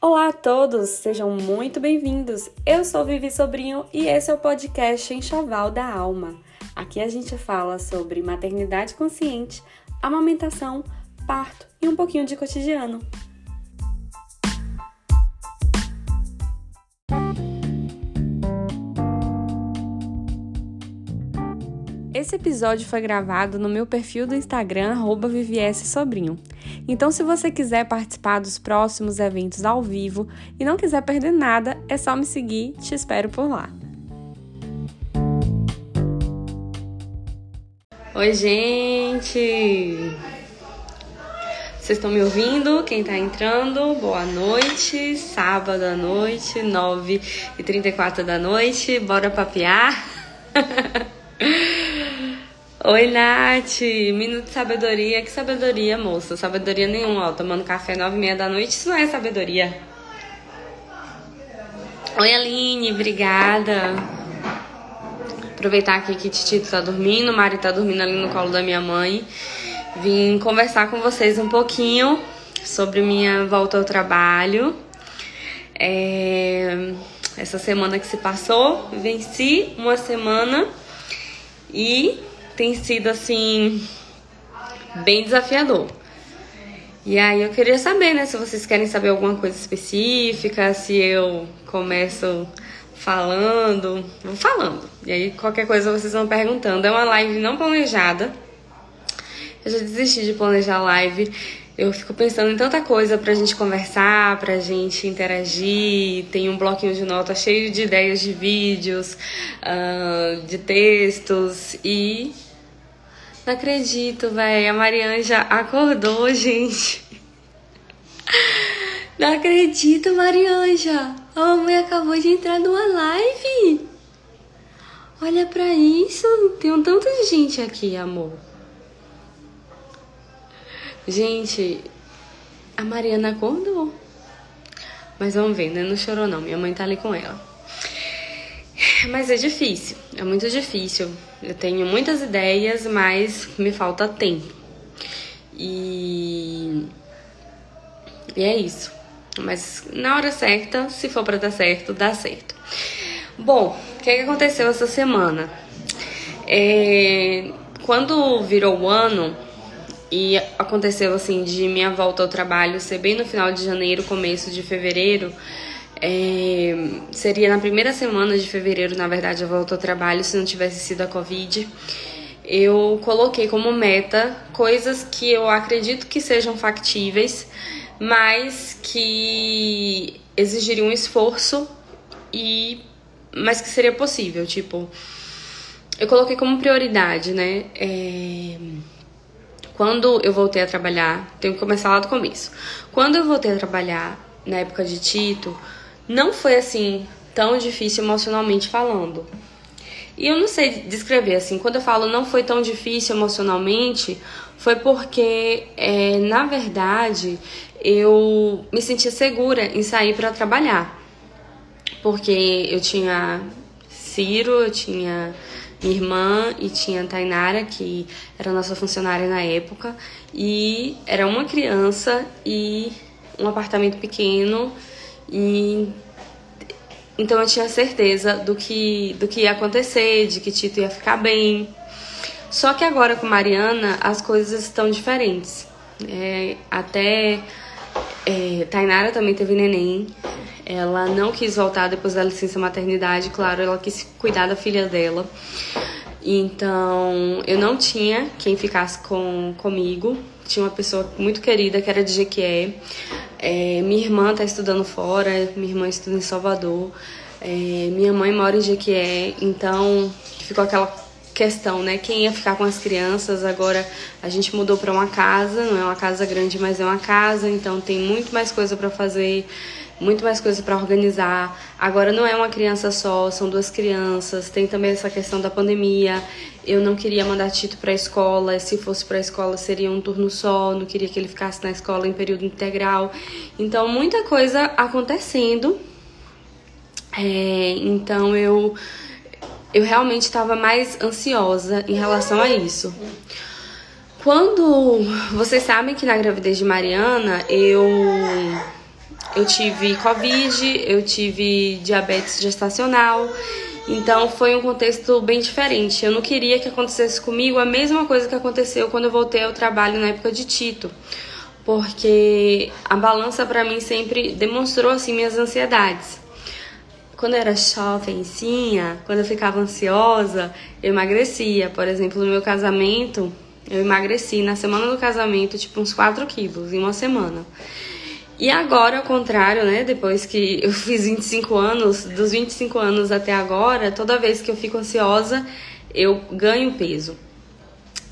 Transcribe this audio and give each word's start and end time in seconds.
Olá 0.00 0.28
a 0.28 0.32
todos, 0.32 0.90
sejam 0.90 1.28
muito 1.32 1.80
bem-vindos. 1.80 2.48
Eu 2.64 2.84
sou 2.84 3.04
Vivi 3.04 3.32
Sobrinho 3.32 3.84
e 3.92 4.06
esse 4.06 4.30
é 4.30 4.34
o 4.34 4.38
podcast 4.38 5.12
Enxoval 5.12 5.72
da 5.72 5.92
Alma. 5.92 6.38
Aqui 6.76 7.00
a 7.00 7.08
gente 7.08 7.36
fala 7.36 7.80
sobre 7.80 8.22
maternidade 8.22 8.94
consciente, 8.94 9.60
amamentação, 10.00 10.84
parto 11.26 11.66
e 11.82 11.88
um 11.88 11.96
pouquinho 11.96 12.24
de 12.24 12.36
cotidiano. 12.36 13.00
Esse 22.14 22.36
episódio 22.36 22.86
foi 22.86 23.00
gravado 23.00 23.58
no 23.58 23.68
meu 23.68 23.84
perfil 23.84 24.28
do 24.28 24.36
Instagram, 24.36 24.94
@vvssobrinho. 24.94 26.38
Então, 26.86 27.10
se 27.10 27.22
você 27.22 27.50
quiser 27.50 27.84
participar 27.84 28.40
dos 28.40 28.58
próximos 28.58 29.18
eventos 29.18 29.64
ao 29.64 29.82
vivo 29.82 30.28
e 30.58 30.64
não 30.64 30.76
quiser 30.76 31.02
perder 31.02 31.32
nada, 31.32 31.76
é 31.88 31.96
só 31.96 32.14
me 32.14 32.24
seguir, 32.24 32.72
te 32.80 32.94
espero 32.94 33.28
por 33.28 33.48
lá. 33.48 33.70
Oi, 38.14 38.34
gente! 38.34 40.16
Vocês 41.88 41.96
estão 41.96 42.10
me 42.10 42.22
ouvindo? 42.22 42.82
Quem 42.82 43.02
tá 43.02 43.16
entrando, 43.16 43.94
boa 43.94 44.26
noite. 44.26 45.16
Sábado 45.16 45.82
à 45.82 45.96
noite, 45.96 46.58
9h34 46.58 48.24
da 48.24 48.38
noite. 48.38 49.00
Bora 49.00 49.30
papear? 49.30 50.04
Oi, 52.84 53.08
Nath! 53.08 53.80
Minuto 54.14 54.44
de 54.44 54.50
sabedoria. 54.50 55.20
Que 55.20 55.30
sabedoria, 55.32 55.98
moça? 55.98 56.36
Sabedoria 56.36 56.86
nenhuma, 56.86 57.30
ó. 57.30 57.32
Tomando 57.32 57.64
café 57.64 57.96
nove 57.96 58.14
e 58.14 58.20
meia 58.20 58.36
da 58.36 58.48
noite, 58.48 58.70
isso 58.70 58.88
não 58.88 58.96
é 58.96 59.04
sabedoria. 59.08 59.76
Oi, 62.16 62.32
Aline, 62.32 62.92
obrigada. 62.92 63.96
Aproveitar 65.56 65.96
aqui 65.96 66.14
que 66.14 66.28
Titito 66.28 66.70
tá 66.70 66.80
dormindo, 66.80 67.32
Mari 67.32 67.58
tá 67.58 67.72
dormindo 67.72 68.00
ali 68.00 68.12
no 68.12 68.28
colo 68.28 68.50
da 68.50 68.62
minha 68.62 68.80
mãe. 68.80 69.24
Vim 69.96 70.38
conversar 70.38 70.88
com 70.88 71.00
vocês 71.00 71.36
um 71.36 71.48
pouquinho 71.48 72.22
sobre 72.64 73.00
minha 73.00 73.44
volta 73.44 73.76
ao 73.76 73.82
trabalho. 73.82 74.72
É... 75.76 76.92
Essa 77.36 77.58
semana 77.58 77.98
que 77.98 78.06
se 78.06 78.18
passou, 78.18 78.88
venci 78.92 79.74
uma 79.76 79.96
semana 79.96 80.68
e 81.74 82.27
tem 82.58 82.74
sido 82.74 83.06
assim 83.06 83.80
bem 85.04 85.22
desafiador. 85.22 85.86
E 87.06 87.16
aí 87.16 87.40
eu 87.40 87.50
queria 87.50 87.78
saber, 87.78 88.12
né, 88.14 88.26
se 88.26 88.36
vocês 88.36 88.66
querem 88.66 88.88
saber 88.88 89.10
alguma 89.10 89.36
coisa 89.36 89.56
específica, 89.56 90.74
se 90.74 90.96
eu 90.96 91.46
começo 91.66 92.48
falando, 92.96 94.04
vou 94.24 94.34
falando. 94.34 94.90
E 95.06 95.12
aí 95.12 95.30
qualquer 95.30 95.68
coisa 95.68 95.92
vocês 95.92 96.12
vão 96.12 96.26
perguntando. 96.26 96.84
É 96.84 96.90
uma 96.90 97.04
live 97.04 97.38
não 97.38 97.56
planejada. 97.56 98.32
Eu 99.64 99.70
já 99.70 99.78
desisti 99.78 100.24
de 100.24 100.32
planejar 100.32 100.82
live. 100.82 101.32
Eu 101.78 101.92
fico 101.92 102.12
pensando 102.12 102.50
em 102.50 102.56
tanta 102.56 102.80
coisa 102.80 103.16
pra 103.16 103.34
gente 103.34 103.54
conversar, 103.54 104.36
pra 104.40 104.58
gente 104.58 105.06
interagir. 105.06 106.24
Tem 106.32 106.48
um 106.48 106.58
bloquinho 106.58 106.92
de 106.92 107.04
notas 107.04 107.38
cheio 107.38 107.70
de 107.70 107.82
ideias 107.82 108.18
de 108.18 108.32
vídeos, 108.32 109.16
uh, 109.62 110.44
de 110.44 110.58
textos 110.58 111.76
e 111.84 112.32
não 113.48 113.54
acredito, 113.54 114.28
velho. 114.28 114.70
A 114.70 114.72
Marianja 114.74 115.38
acordou, 115.38 116.32
gente. 116.34 117.02
Não 119.18 119.32
acredito, 119.32 120.14
Marianja. 120.14 121.16
A 121.34 121.56
mãe 121.56 121.78
acabou 121.78 122.20
de 122.20 122.28
entrar 122.28 122.60
numa 122.60 122.86
live. 122.86 123.88
Olha 125.22 125.46
pra 125.46 125.66
isso. 125.66 126.26
Tem 126.60 126.70
um 126.70 126.82
tanto 126.82 127.06
de 127.06 127.24
gente 127.24 127.62
aqui, 127.62 127.96
amor. 127.96 128.34
Gente, 131.06 131.82
a 132.76 132.84
Mariana 132.84 133.30
acordou. 133.30 133.94
Mas 135.18 135.34
vamos 135.34 135.56
ver, 135.56 135.70
né? 135.70 135.82
Não 135.82 135.96
chorou 135.96 136.28
não. 136.28 136.42
Minha 136.42 136.58
mãe 136.58 136.74
tá 136.74 136.84
ali 136.84 136.98
com 136.98 137.14
ela. 137.14 137.47
Mas 139.06 139.30
é 139.30 139.36
difícil, 139.36 139.96
é 140.16 140.24
muito 140.24 140.48
difícil. 140.50 141.10
Eu 141.42 141.54
tenho 141.54 141.86
muitas 141.86 142.20
ideias, 142.20 142.84
mas 142.86 143.48
me 143.56 143.70
falta 143.70 144.08
tempo. 144.08 144.52
E, 145.56 146.84
e 148.36 148.42
é 148.42 148.56
isso. 148.56 148.90
Mas 149.38 149.84
na 149.92 150.16
hora 150.16 150.32
certa, 150.32 150.88
se 150.90 151.08
for 151.08 151.22
para 151.22 151.36
dar 151.36 151.52
certo, 151.52 151.92
dá 151.92 152.12
certo. 152.12 152.56
Bom, 153.38 153.78
o 153.96 154.02
que, 154.02 154.10
é 154.10 154.16
que 154.16 154.22
aconteceu 154.22 154.68
essa 154.68 154.86
semana? 154.86 155.48
É, 156.46 157.52
quando 157.84 158.42
virou 158.42 158.80
o 158.80 158.88
ano 158.88 159.36
e 160.10 160.36
aconteceu 160.58 161.14
assim 161.14 161.44
de 161.44 161.68
minha 161.68 161.90
volta 161.90 162.22
ao 162.22 162.28
trabalho 162.28 162.80
ser 162.80 162.98
bem 162.98 163.16
no 163.16 163.24
final 163.24 163.52
de 163.52 163.64
janeiro, 163.64 164.02
começo 164.02 164.50
de 164.50 164.62
fevereiro, 164.62 165.32
é, 166.00 166.74
seria 167.12 167.48
na 167.48 167.58
primeira 167.58 167.92
semana 167.92 168.38
de 168.38 168.48
fevereiro, 168.48 168.96
na 168.96 169.08
verdade, 169.08 169.42
eu 169.42 169.48
volto 169.48 169.72
ao 169.72 169.78
trabalho 169.78 170.22
se 170.24 170.36
não 170.36 170.44
tivesse 170.44 170.80
sido 170.80 171.02
a 171.02 171.06
Covid. 171.06 171.68
Eu 172.44 172.98
coloquei 173.02 173.46
como 173.48 173.72
meta 173.72 174.36
coisas 174.52 175.06
que 175.10 175.30
eu 175.30 175.48
acredito 175.48 176.06
que 176.06 176.20
sejam 176.20 176.56
factíveis, 176.56 177.46
mas 178.00 178.78
que 178.82 180.20
exigiriam 180.36 180.86
um 180.86 180.92
esforço 180.92 181.68
e 182.32 182.80
mas 183.34 183.60
que 183.60 183.68
seria 183.68 183.92
possível, 183.92 184.46
tipo, 184.46 184.88
eu 185.98 186.08
coloquei 186.08 186.36
como 186.36 186.58
prioridade, 186.58 187.32
né? 187.32 187.66
É, 187.74 188.56
quando 189.74 190.20
eu 190.24 190.32
voltei 190.32 190.62
a 190.62 190.66
trabalhar, 190.66 191.36
tenho 191.40 191.54
que 191.54 191.60
começar 191.60 191.90
lá 191.90 192.00
do 192.00 192.08
começo. 192.08 192.50
Quando 192.90 193.16
eu 193.16 193.24
voltei 193.24 193.52
a 193.52 193.56
trabalhar 193.56 194.18
na 194.44 194.56
época 194.58 194.84
de 194.84 194.98
Tito, 194.98 195.56
não 196.08 196.32
foi 196.32 196.56
assim 196.56 197.06
tão 197.34 197.58
difícil 197.58 198.02
emocionalmente 198.02 198.68
falando. 198.68 199.26
E 200.16 200.26
eu 200.26 200.36
não 200.36 200.48
sei 200.48 200.80
descrever 200.80 201.36
assim, 201.36 201.58
quando 201.58 201.76
eu 201.76 201.80
falo 201.80 202.06
não 202.06 202.24
foi 202.24 202.42
tão 202.42 202.60
difícil 202.60 203.14
emocionalmente, 203.14 204.18
foi 204.56 204.74
porque, 204.74 205.68
é, 205.76 206.18
na 206.18 206.46
verdade, 206.46 207.38
eu 207.80 208.64
me 208.72 208.82
sentia 208.82 209.10
segura 209.10 209.64
em 209.66 209.84
sair 209.84 210.14
para 210.14 210.32
trabalhar. 210.32 211.00
Porque 212.02 212.68
eu 212.68 212.80
tinha 212.80 213.40
Ciro, 213.88 214.50
eu 214.50 214.70
tinha 214.70 215.32
minha 215.80 215.94
irmã 215.94 216.54
e 216.58 216.68
tinha 216.68 217.04
Tainara, 217.04 217.64
que 217.64 218.04
era 218.36 218.52
nossa 218.52 218.74
funcionária 218.74 219.28
na 219.28 219.40
época, 219.42 219.96
e 220.34 220.96
era 221.06 221.24
uma 221.26 221.44
criança 221.44 222.26
e 222.44 222.92
um 223.38 223.46
apartamento 223.46 223.98
pequeno 223.98 224.72
e 225.30 225.88
então 227.18 227.40
eu 227.40 227.46
tinha 227.46 227.68
certeza 227.68 228.36
do 228.36 228.54
que 228.54 229.16
do 229.18 229.26
que 229.26 229.42
ia 229.42 229.52
acontecer, 229.52 230.26
de 230.28 230.40
que 230.40 230.50
Tito 230.50 230.80
ia 230.80 230.90
ficar 230.90 231.16
bem. 231.16 231.68
Só 232.50 232.72
que 232.72 232.84
agora 232.84 233.16
com 233.16 233.26
Mariana 233.26 233.98
as 234.00 234.22
coisas 234.22 234.62
estão 234.64 234.90
diferentes. 234.90 235.66
É, 236.08 236.56
até 236.70 237.40
é, 238.24 238.66
Tainara 238.70 239.10
também 239.10 239.34
teve 239.34 239.54
neném. 239.54 240.06
Ela 240.64 241.06
não 241.06 241.32
quis 241.32 241.56
voltar 241.56 241.88
depois 241.88 242.14
da 242.14 242.22
licença 242.22 242.58
maternidade, 242.58 243.30
claro, 243.30 243.62
ela 243.62 243.78
quis 243.78 244.06
cuidar 244.18 244.46
da 244.46 244.54
filha 244.54 244.86
dela. 244.86 245.26
Então 246.22 247.42
eu 247.46 247.58
não 247.58 247.76
tinha 247.76 248.28
quem 248.38 248.56
ficasse 248.56 248.98
com, 249.00 249.54
comigo. 249.58 250.16
Tinha 250.48 250.64
uma 250.64 250.70
pessoa 250.70 251.06
muito 251.18 251.42
querida 251.42 251.80
que 251.82 251.90
era 251.90 252.02
de 252.02 252.10
Jequié. 252.10 252.70
É, 253.38 253.82
minha 253.82 254.02
irmã 254.02 254.32
está 254.32 254.42
estudando 254.42 254.82
fora, 254.82 255.30
minha 255.54 255.72
irmã 255.72 255.86
estuda 255.86 256.16
em 256.16 256.22
Salvador. 256.22 256.90
É, 257.38 257.90
minha 257.92 258.14
mãe 258.14 258.32
mora 258.32 258.56
em 258.56 258.60
Jequié, 258.62 259.34
então 259.42 260.10
ficou 260.40 260.64
aquela 260.64 260.86
questão, 261.34 261.82
né? 261.82 261.98
Quem 261.98 262.24
ia 262.24 262.32
ficar 262.32 262.56
com 262.56 262.64
as 262.64 262.78
crianças? 262.78 263.44
Agora 263.44 263.86
a 264.22 264.28
gente 264.30 264.56
mudou 264.56 264.78
para 264.78 264.90
uma 264.90 265.06
casa, 265.06 265.66
não 265.66 265.78
é 265.78 265.84
uma 265.84 265.94
casa 265.94 266.24
grande, 266.24 266.58
mas 266.58 266.80
é 266.80 266.84
uma 266.84 266.98
casa, 266.98 267.48
então 267.48 267.80
tem 267.80 267.98
muito 267.98 268.32
mais 268.32 268.50
coisa 268.50 268.74
para 268.74 268.88
fazer, 268.90 269.46
muito 270.00 270.24
mais 270.24 270.40
coisa 270.40 270.62
para 270.62 270.76
organizar. 270.76 271.56
Agora 271.78 272.10
não 272.10 272.26
é 272.26 272.34
uma 272.34 272.48
criança 272.48 272.90
só, 272.90 273.30
são 273.30 273.50
duas 273.50 273.70
crianças. 273.70 274.48
Tem 274.48 274.66
também 274.66 274.92
essa 274.92 275.10
questão 275.10 275.40
da 275.40 275.50
pandemia. 275.50 276.20
Eu 276.68 276.82
não 276.82 276.94
queria 276.94 277.24
mandar 277.24 277.50
Tito 277.50 277.78
para 277.78 277.92
a 277.92 277.94
escola, 277.94 278.58
se 278.58 278.76
fosse 278.76 279.02
para 279.02 279.16
a 279.16 279.20
escola 279.20 279.56
seria 279.56 279.90
um 279.90 280.02
turno 280.02 280.28
só, 280.28 280.74
não 280.74 280.84
queria 280.84 281.08
que 281.08 281.18
ele 281.18 281.26
ficasse 281.26 281.64
na 281.64 281.70
escola 281.70 282.06
em 282.06 282.12
período 282.12 282.44
integral. 282.44 283.10
Então 283.58 283.88
muita 283.88 284.22
coisa 284.24 284.64
acontecendo. 284.76 285.78
É, 287.16 287.74
então 287.78 288.36
eu 288.36 288.74
eu 289.72 289.82
realmente 289.82 290.22
estava 290.22 290.54
mais 290.54 290.98
ansiosa 291.00 291.84
em 291.88 291.94
relação 291.94 292.38
a 292.38 292.48
isso. 292.48 292.94
Quando 294.22 295.00
vocês 295.32 295.62
sabem 295.62 295.94
que 295.94 296.04
na 296.04 296.18
gravidez 296.18 296.58
de 296.58 296.64
Mariana 296.66 297.46
eu 297.48 297.88
eu 299.34 299.46
tive 299.46 299.94
Covid, 299.96 300.84
eu 300.86 301.02
tive 301.02 301.76
diabetes 301.82 302.40
gestacional. 302.40 303.26
Então 303.88 304.28
foi 304.28 304.54
um 304.54 304.60
contexto 304.60 305.18
bem 305.22 305.40
diferente. 305.40 306.04
Eu 306.04 306.12
não 306.12 306.20
queria 306.20 306.58
que 306.58 306.68
acontecesse 306.68 307.18
comigo 307.18 307.58
a 307.58 307.64
mesma 307.64 308.04
coisa 308.04 308.28
que 308.28 308.34
aconteceu 308.34 308.88
quando 308.90 309.04
eu 309.04 309.10
voltei 309.10 309.42
ao 309.42 309.52
trabalho 309.54 309.98
na 309.98 310.08
época 310.08 310.30
de 310.30 310.44
Tito. 310.44 310.90
Porque 311.64 312.70
a 312.84 312.96
balança 312.96 313.46
para 313.46 313.64
mim 313.64 313.80
sempre 313.80 314.32
demonstrou 314.32 314.92
assim 314.92 315.14
minhas 315.14 315.38
ansiedades. 315.38 316.20
Quando 317.16 317.34
eu 317.34 317.40
era 317.40 317.56
jovenzinha, 317.56 318.98
quando 319.06 319.20
eu 319.20 319.24
ficava 319.24 319.58
ansiosa, 319.58 320.54
eu 320.82 320.90
emagrecia. 320.90 321.70
Por 321.70 321.88
exemplo, 321.88 322.22
no 322.22 322.30
meu 322.30 322.42
casamento, 322.42 323.32
eu 323.70 323.80
emagreci 323.80 324.42
na 324.42 324.54
semana 324.54 324.86
do 324.86 324.98
casamento, 324.98 325.58
tipo, 325.58 325.80
uns 325.80 325.94
4 325.94 326.26
quilos 326.26 326.72
em 326.72 326.78
uma 326.78 326.92
semana. 326.92 327.44
E 328.38 328.50
agora, 328.50 328.98
ao 328.98 329.02
contrário, 329.02 329.64
né? 329.64 329.82
Depois 329.82 330.24
que 330.24 330.60
eu 330.62 330.70
fiz 330.72 331.04
25 331.04 331.56
anos, 331.56 332.04
dos 332.04 332.30
25 332.30 332.78
anos 332.78 333.10
até 333.10 333.32
agora, 333.32 333.90
toda 333.90 334.18
vez 334.18 334.40
que 334.40 334.50
eu 334.50 334.56
fico 334.56 334.78
ansiosa, 334.78 335.44
eu 335.92 336.20
ganho 336.30 336.72
peso. 336.72 337.16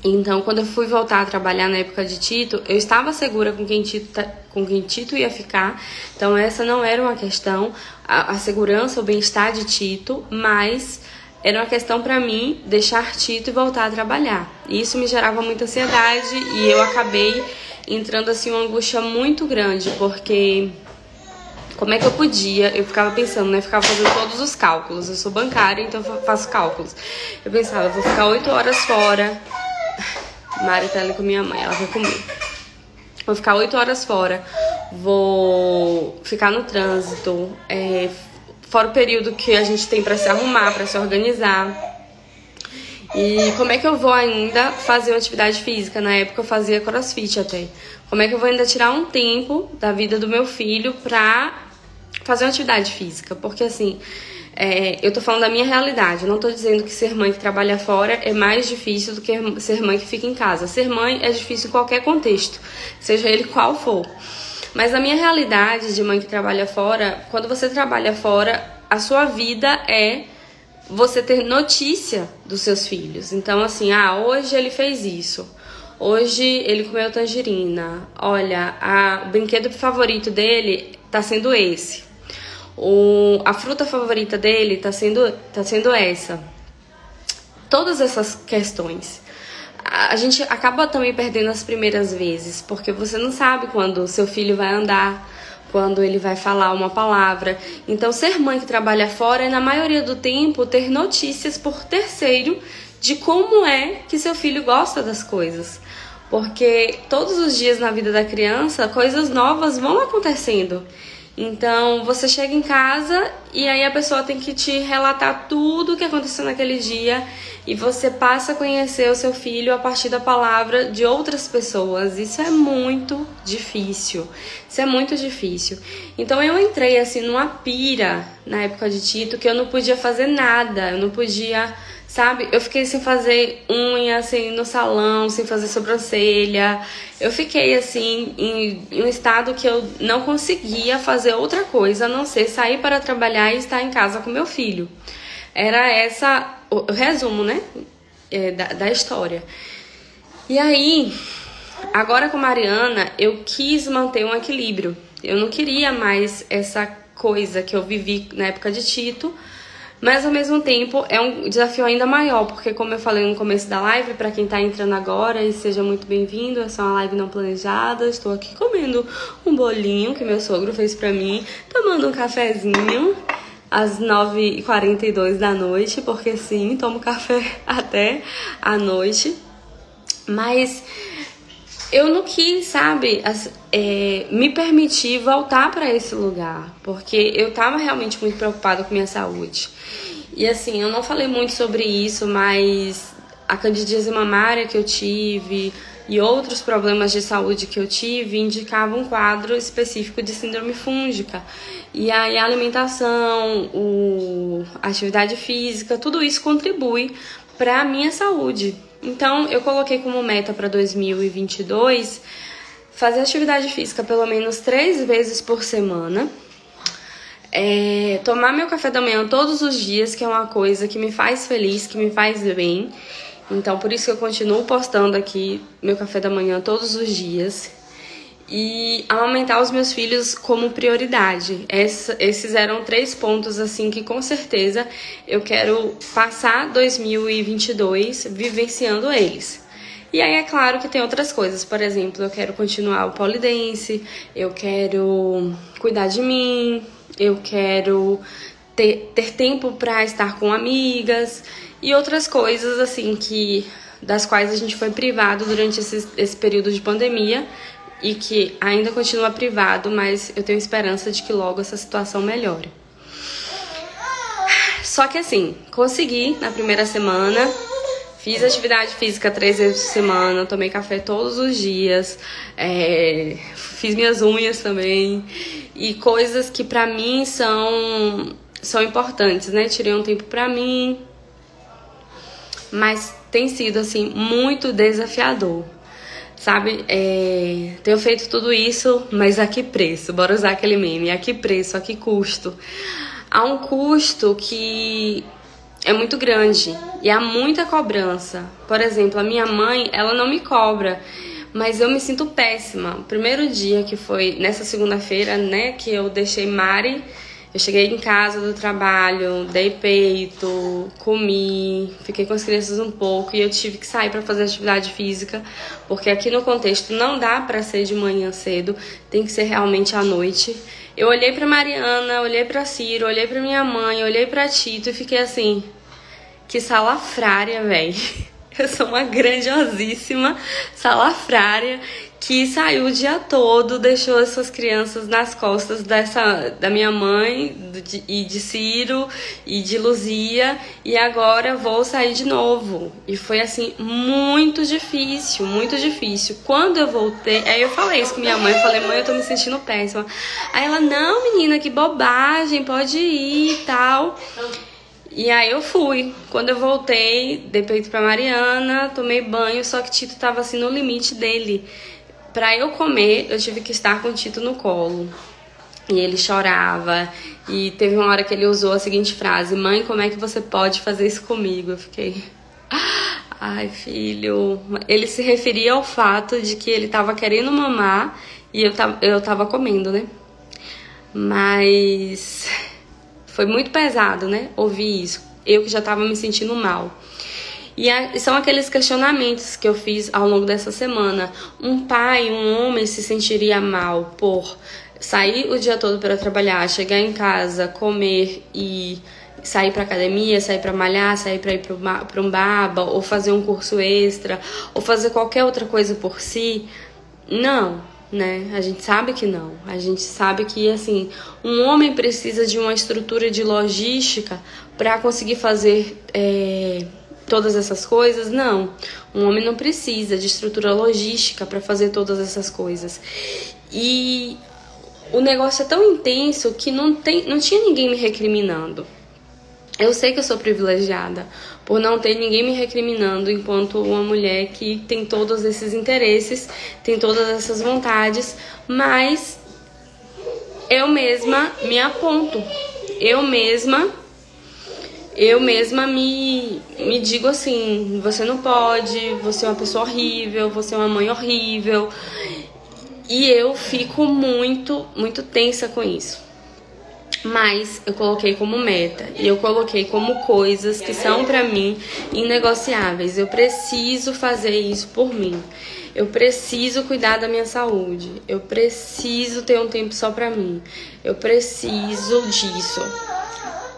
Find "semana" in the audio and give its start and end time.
215.63-216.27, 266.85-267.51, 269.93-270.45, 390.71-391.31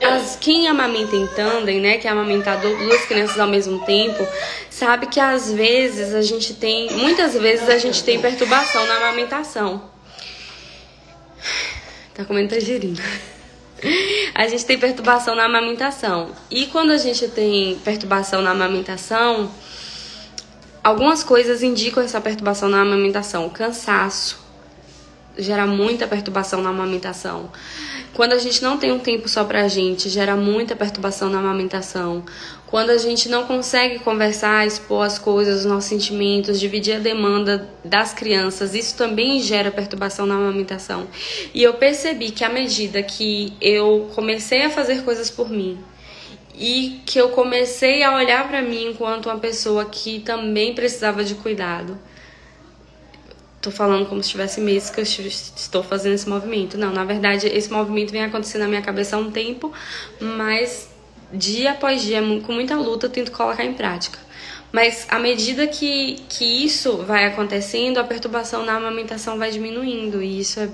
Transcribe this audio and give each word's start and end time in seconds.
As, 0.02 0.38
quem 0.40 0.68
amamenta 0.68 1.16
em 1.16 1.28
tandem, 1.28 1.80
né, 1.80 1.98
que 1.98 2.08
é 2.08 2.12
amamentar 2.12 2.60
duas 2.60 3.06
crianças 3.06 3.40
ao 3.40 3.48
mesmo 3.48 3.86
tempo, 3.86 4.26
sabe 4.70 5.08
que 5.08 5.20
às 5.20 5.52
vezes 5.52 6.14
a 6.14 6.22
gente 6.22 6.54
tem, 6.54 6.92
muitas 6.94 7.34
vezes 7.34 7.68
a 7.70 7.78
gente 7.78 8.04
tem 8.04 8.20
perturbação 8.20 8.86
na 8.88 8.98
amamentação. 8.98 9.90
Tá 12.14 12.26
comendo 12.26 12.50
tangerina. 12.50 13.02
A 14.36 14.48
gente 14.48 14.66
tem 14.66 14.78
perturbação 14.78 15.36
na 15.36 15.46
amamentação. 15.46 16.32
E 16.52 16.66
quando 16.68 16.92
a 16.92 16.98
gente 16.98 17.28
tem 17.30 17.80
perturbação 17.84 18.42
na 18.42 18.52
amamentação, 18.52 19.50
algumas 20.84 21.24
coisas 21.24 21.64
indicam 21.64 22.04
essa 22.04 22.20
perturbação 22.20 22.68
na 22.68 22.82
amamentação. 22.82 23.50
Cansaço 23.50 24.49
gera 25.40 25.66
muita 25.66 26.08
perturbação 26.08 26.62
na 26.62 26.70
amamentação. 26.70 27.50
Quando 28.14 28.34
a 28.34 28.38
gente 28.38 28.62
não 28.62 28.78
tem 28.78 28.92
um 28.92 29.00
tempo 29.00 29.28
só 29.30 29.44
pra 29.44 29.68
gente, 29.68 30.10
gera 30.10 30.36
muita 30.36 30.76
perturbação 30.76 31.30
na 31.30 31.40
amamentação. 31.40 32.24
Quando 32.68 32.90
a 32.90 32.98
gente 32.98 33.30
não 33.30 33.46
consegue 33.46 34.00
conversar, 34.00 34.68
expor 34.68 35.06
as 35.06 35.18
coisas, 35.18 35.60
os 35.60 35.66
nossos 35.66 35.90
sentimentos, 35.90 36.60
dividir 36.60 36.98
a 36.98 37.00
demanda 37.00 37.70
das 37.84 38.14
crianças, 38.14 38.76
isso 38.76 38.96
também 38.96 39.42
gera 39.42 39.72
perturbação 39.72 40.26
na 40.26 40.36
amamentação. 40.36 41.08
E 41.54 41.64
eu 41.64 41.74
percebi 41.76 42.32
que 42.32 42.44
à 42.44 42.50
medida 42.50 43.02
que 43.02 43.54
eu 43.62 44.10
comecei 44.14 44.64
a 44.64 44.70
fazer 44.70 45.04
coisas 45.04 45.30
por 45.30 45.50
mim, 45.50 45.80
e 46.60 47.02
que 47.06 47.18
eu 47.18 47.30
comecei 47.30 48.04
a 48.04 48.14
olhar 48.14 48.48
para 48.50 48.62
mim 48.62 48.90
enquanto 48.90 49.28
uma 49.28 49.40
pessoa 49.40 49.86
que 49.86 50.20
também 50.20 50.76
precisava 50.76 51.24
de 51.24 51.36
cuidado, 51.36 51.98
tô 53.62 53.72
falando 53.72 54.08
como 54.08 54.24
se 54.24 54.30
tivesse 54.30 54.62
meses 54.62 54.90
que 54.90 55.00
eu 55.00 55.04
estou 55.04 55.84
fazendo 55.84 56.14
esse 56.14 56.28
movimento. 56.28 56.78
Não, 56.78 56.92
na 56.92 57.04
verdade, 57.04 57.48
esse 57.48 57.72
movimento 57.72 58.12
vem 58.12 58.24
acontecendo 58.24 58.62
na 58.62 58.68
minha 58.68 58.82
cabeça 58.82 59.16
há 59.16 59.20
um 59.20 59.32
tempo, 59.32 59.72
mas 60.20 60.90
dia 61.34 61.72
após 61.72 62.02
dia, 62.02 62.22
com 62.46 62.54
muita 62.54 62.76
luta, 62.76 63.08
eu 63.08 63.10
tento 63.10 63.32
colocar 63.32 63.64
em 63.64 63.74
prática. 63.74 64.20
Mas 64.72 65.08
à 65.10 65.18
medida 65.18 65.68
que, 65.68 66.18
que 66.30 66.64
isso 66.64 66.98
vai 66.98 67.26
acontecendo, 67.26 67.98
a 67.98 68.04
perturbação 68.04 68.64
na 68.64 68.76
amamentação 68.76 69.38
vai 69.38 69.52
diminuindo, 69.52 70.22
e 70.22 70.40
isso 70.40 70.60
é 70.60 70.70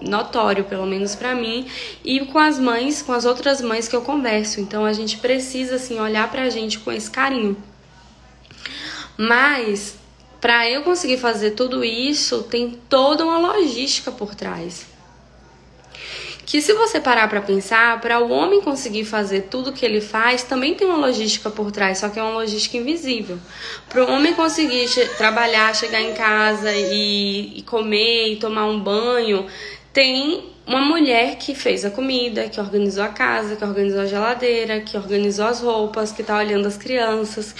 notório, 0.00 0.64
pelo 0.64 0.84
menos 0.84 1.14
para 1.14 1.34
mim, 1.34 1.66
e 2.04 2.20
com 2.26 2.38
as 2.38 2.58
mães, 2.58 3.02
com 3.02 3.12
as 3.12 3.24
outras 3.24 3.60
mães 3.60 3.88
que 3.88 3.96
eu 3.96 4.02
converso. 4.02 4.60
Então 4.60 4.84
a 4.84 4.92
gente 4.92 5.18
precisa 5.18 5.76
assim 5.76 5.98
olhar 6.00 6.30
pra 6.30 6.50
gente 6.50 6.80
com 6.80 6.92
esse 6.92 7.10
carinho. 7.10 7.56
Mas 9.16 9.96
para 10.40 10.68
eu 10.68 10.82
conseguir 10.82 11.18
fazer 11.18 11.52
tudo 11.52 11.84
isso, 11.84 12.42
tem 12.44 12.78
toda 12.88 13.24
uma 13.24 13.38
logística 13.38 14.10
por 14.10 14.34
trás. 14.34 14.86
Que 16.44 16.62
se 16.62 16.72
você 16.74 17.00
parar 17.00 17.28
para 17.28 17.40
pensar, 17.40 18.00
para 18.00 18.20
o 18.20 18.30
homem 18.30 18.60
conseguir 18.60 19.04
fazer 19.04 19.48
tudo 19.50 19.72
que 19.72 19.84
ele 19.84 20.00
faz, 20.00 20.44
também 20.44 20.74
tem 20.74 20.86
uma 20.86 20.96
logística 20.96 21.50
por 21.50 21.72
trás, 21.72 21.98
só 21.98 22.08
que 22.08 22.20
é 22.20 22.22
uma 22.22 22.34
logística 22.34 22.76
invisível. 22.76 23.36
Para 23.88 24.04
o 24.04 24.12
homem 24.12 24.32
conseguir 24.32 24.86
che 24.86 25.04
trabalhar, 25.16 25.74
chegar 25.74 26.00
em 26.00 26.14
casa 26.14 26.72
e, 26.72 27.58
e 27.58 27.62
comer 27.62 28.32
e 28.32 28.36
tomar 28.36 28.66
um 28.66 28.78
banho, 28.78 29.46
tem 29.92 30.55
uma 30.66 30.80
mulher 30.80 31.36
que 31.36 31.54
fez 31.54 31.84
a 31.84 31.90
comida, 31.90 32.48
que 32.48 32.60
organizou 32.60 33.04
a 33.04 33.08
casa, 33.08 33.54
que 33.54 33.64
organizou 33.64 34.00
a 34.00 34.06
geladeira, 34.06 34.80
que 34.80 34.96
organizou 34.96 35.46
as 35.46 35.60
roupas, 35.60 36.10
que 36.10 36.24
tá 36.24 36.36
olhando 36.38 36.66
as 36.66 36.76
crianças. 36.76 37.54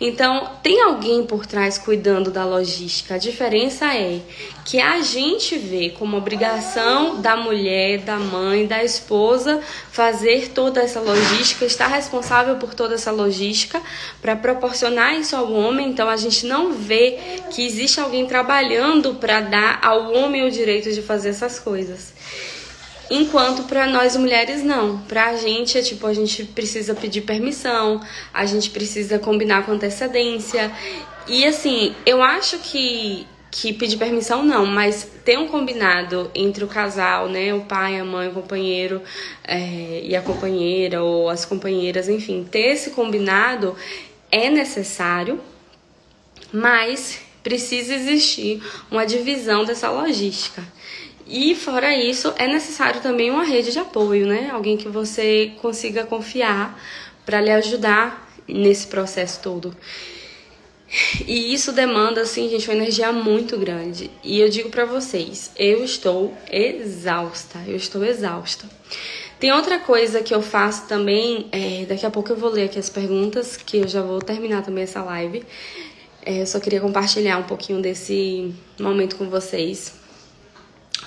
Então, 0.00 0.48
tem 0.62 0.80
alguém 0.80 1.26
por 1.26 1.44
trás 1.44 1.76
cuidando 1.76 2.30
da 2.30 2.44
logística. 2.44 3.16
A 3.16 3.18
diferença 3.18 3.92
é 3.92 4.20
que 4.64 4.80
a 4.80 5.00
gente 5.00 5.58
vê 5.58 5.90
como 5.90 6.16
obrigação 6.16 7.20
da 7.20 7.36
mulher, 7.36 7.98
da 7.98 8.16
mãe, 8.16 8.64
da 8.64 8.84
esposa 8.84 9.60
fazer 9.92 10.48
toda 10.48 10.80
essa 10.80 11.00
logística, 11.00 11.66
estar 11.66 11.86
responsável 11.86 12.56
por 12.56 12.72
toda 12.74 12.94
essa 12.94 13.10
logística 13.10 13.80
para 14.22 14.34
proporcionar 14.34 15.14
isso 15.14 15.36
ao 15.36 15.52
homem. 15.52 15.90
Então, 15.90 16.08
a 16.08 16.16
gente 16.16 16.46
não 16.46 16.72
vê 16.72 17.18
que 17.50 17.64
existe 17.64 18.00
alguém 18.00 18.26
trabalhando 18.26 19.16
para 19.16 19.42
dar 19.42 19.78
ao 19.82 20.14
homem 20.14 20.46
o 20.46 20.50
direito 20.50 20.90
de 20.90 21.02
fazer 21.02 21.28
essas 21.28 21.58
coisas. 21.58 22.14
Enquanto 23.10 23.64
para 23.64 23.86
nós 23.86 24.16
mulheres 24.16 24.64
não. 24.64 24.98
Pra 25.00 25.36
gente 25.36 25.76
é 25.76 25.82
tipo, 25.82 26.06
a 26.06 26.14
gente 26.14 26.44
precisa 26.44 26.94
pedir 26.94 27.20
permissão, 27.20 28.00
a 28.32 28.46
gente 28.46 28.70
precisa 28.70 29.18
combinar 29.18 29.66
com 29.66 29.72
antecedência. 29.72 30.72
E 31.28 31.44
assim, 31.44 31.94
eu 32.06 32.22
acho 32.22 32.58
que 32.60 33.26
que 33.52 33.70
pedir 33.74 33.98
permissão 33.98 34.42
não, 34.42 34.64
mas 34.64 35.06
ter 35.26 35.38
um 35.38 35.46
combinado 35.46 36.30
entre 36.34 36.64
o 36.64 36.66
casal, 36.66 37.28
né, 37.28 37.52
o 37.52 37.60
pai, 37.60 38.00
a 38.00 38.04
mãe, 38.04 38.28
o 38.28 38.32
companheiro 38.32 39.02
é, 39.44 40.00
e 40.02 40.16
a 40.16 40.22
companheira 40.22 41.02
ou 41.02 41.28
as 41.28 41.44
companheiras, 41.44 42.08
enfim, 42.08 42.48
ter 42.50 42.72
esse 42.72 42.90
combinado 42.92 43.76
é 44.30 44.48
necessário, 44.48 45.38
mas 46.50 47.20
precisa 47.42 47.94
existir 47.94 48.62
uma 48.90 49.04
divisão 49.04 49.66
dessa 49.66 49.90
logística. 49.90 50.64
E 51.26 51.54
fora 51.54 51.94
isso, 51.94 52.32
é 52.38 52.48
necessário 52.48 53.02
também 53.02 53.30
uma 53.30 53.44
rede 53.44 53.70
de 53.70 53.78
apoio, 53.78 54.26
né? 54.26 54.50
Alguém 54.50 54.78
que 54.78 54.88
você 54.88 55.52
consiga 55.60 56.04
confiar 56.04 56.80
para 57.26 57.40
lhe 57.40 57.50
ajudar 57.50 58.32
nesse 58.48 58.86
processo 58.86 59.40
todo. 59.42 59.76
E 61.26 61.54
isso 61.54 61.72
demanda, 61.72 62.20
assim, 62.20 62.48
gente, 62.50 62.68
uma 62.68 62.76
energia 62.76 63.12
muito 63.12 63.56
grande. 63.56 64.10
E 64.22 64.40
eu 64.40 64.48
digo 64.48 64.68
para 64.68 64.84
vocês, 64.84 65.50
eu 65.56 65.82
estou 65.82 66.36
exausta, 66.50 67.58
eu 67.66 67.76
estou 67.76 68.04
exausta. 68.04 68.66
Tem 69.40 69.50
outra 69.52 69.78
coisa 69.78 70.22
que 70.22 70.34
eu 70.34 70.42
faço 70.42 70.86
também, 70.86 71.48
é, 71.50 71.84
daqui 71.86 72.06
a 72.06 72.10
pouco 72.10 72.30
eu 72.30 72.36
vou 72.36 72.50
ler 72.50 72.64
aqui 72.64 72.78
as 72.78 72.90
perguntas, 72.90 73.56
que 73.56 73.78
eu 73.78 73.88
já 73.88 74.02
vou 74.02 74.20
terminar 74.20 74.62
também 74.62 74.84
essa 74.84 75.02
live. 75.02 75.44
É, 76.24 76.42
eu 76.42 76.46
só 76.46 76.60
queria 76.60 76.80
compartilhar 76.80 77.38
um 77.38 77.42
pouquinho 77.42 77.80
desse 77.82 78.54
momento 78.78 79.16
com 79.16 79.28
vocês. 79.28 79.94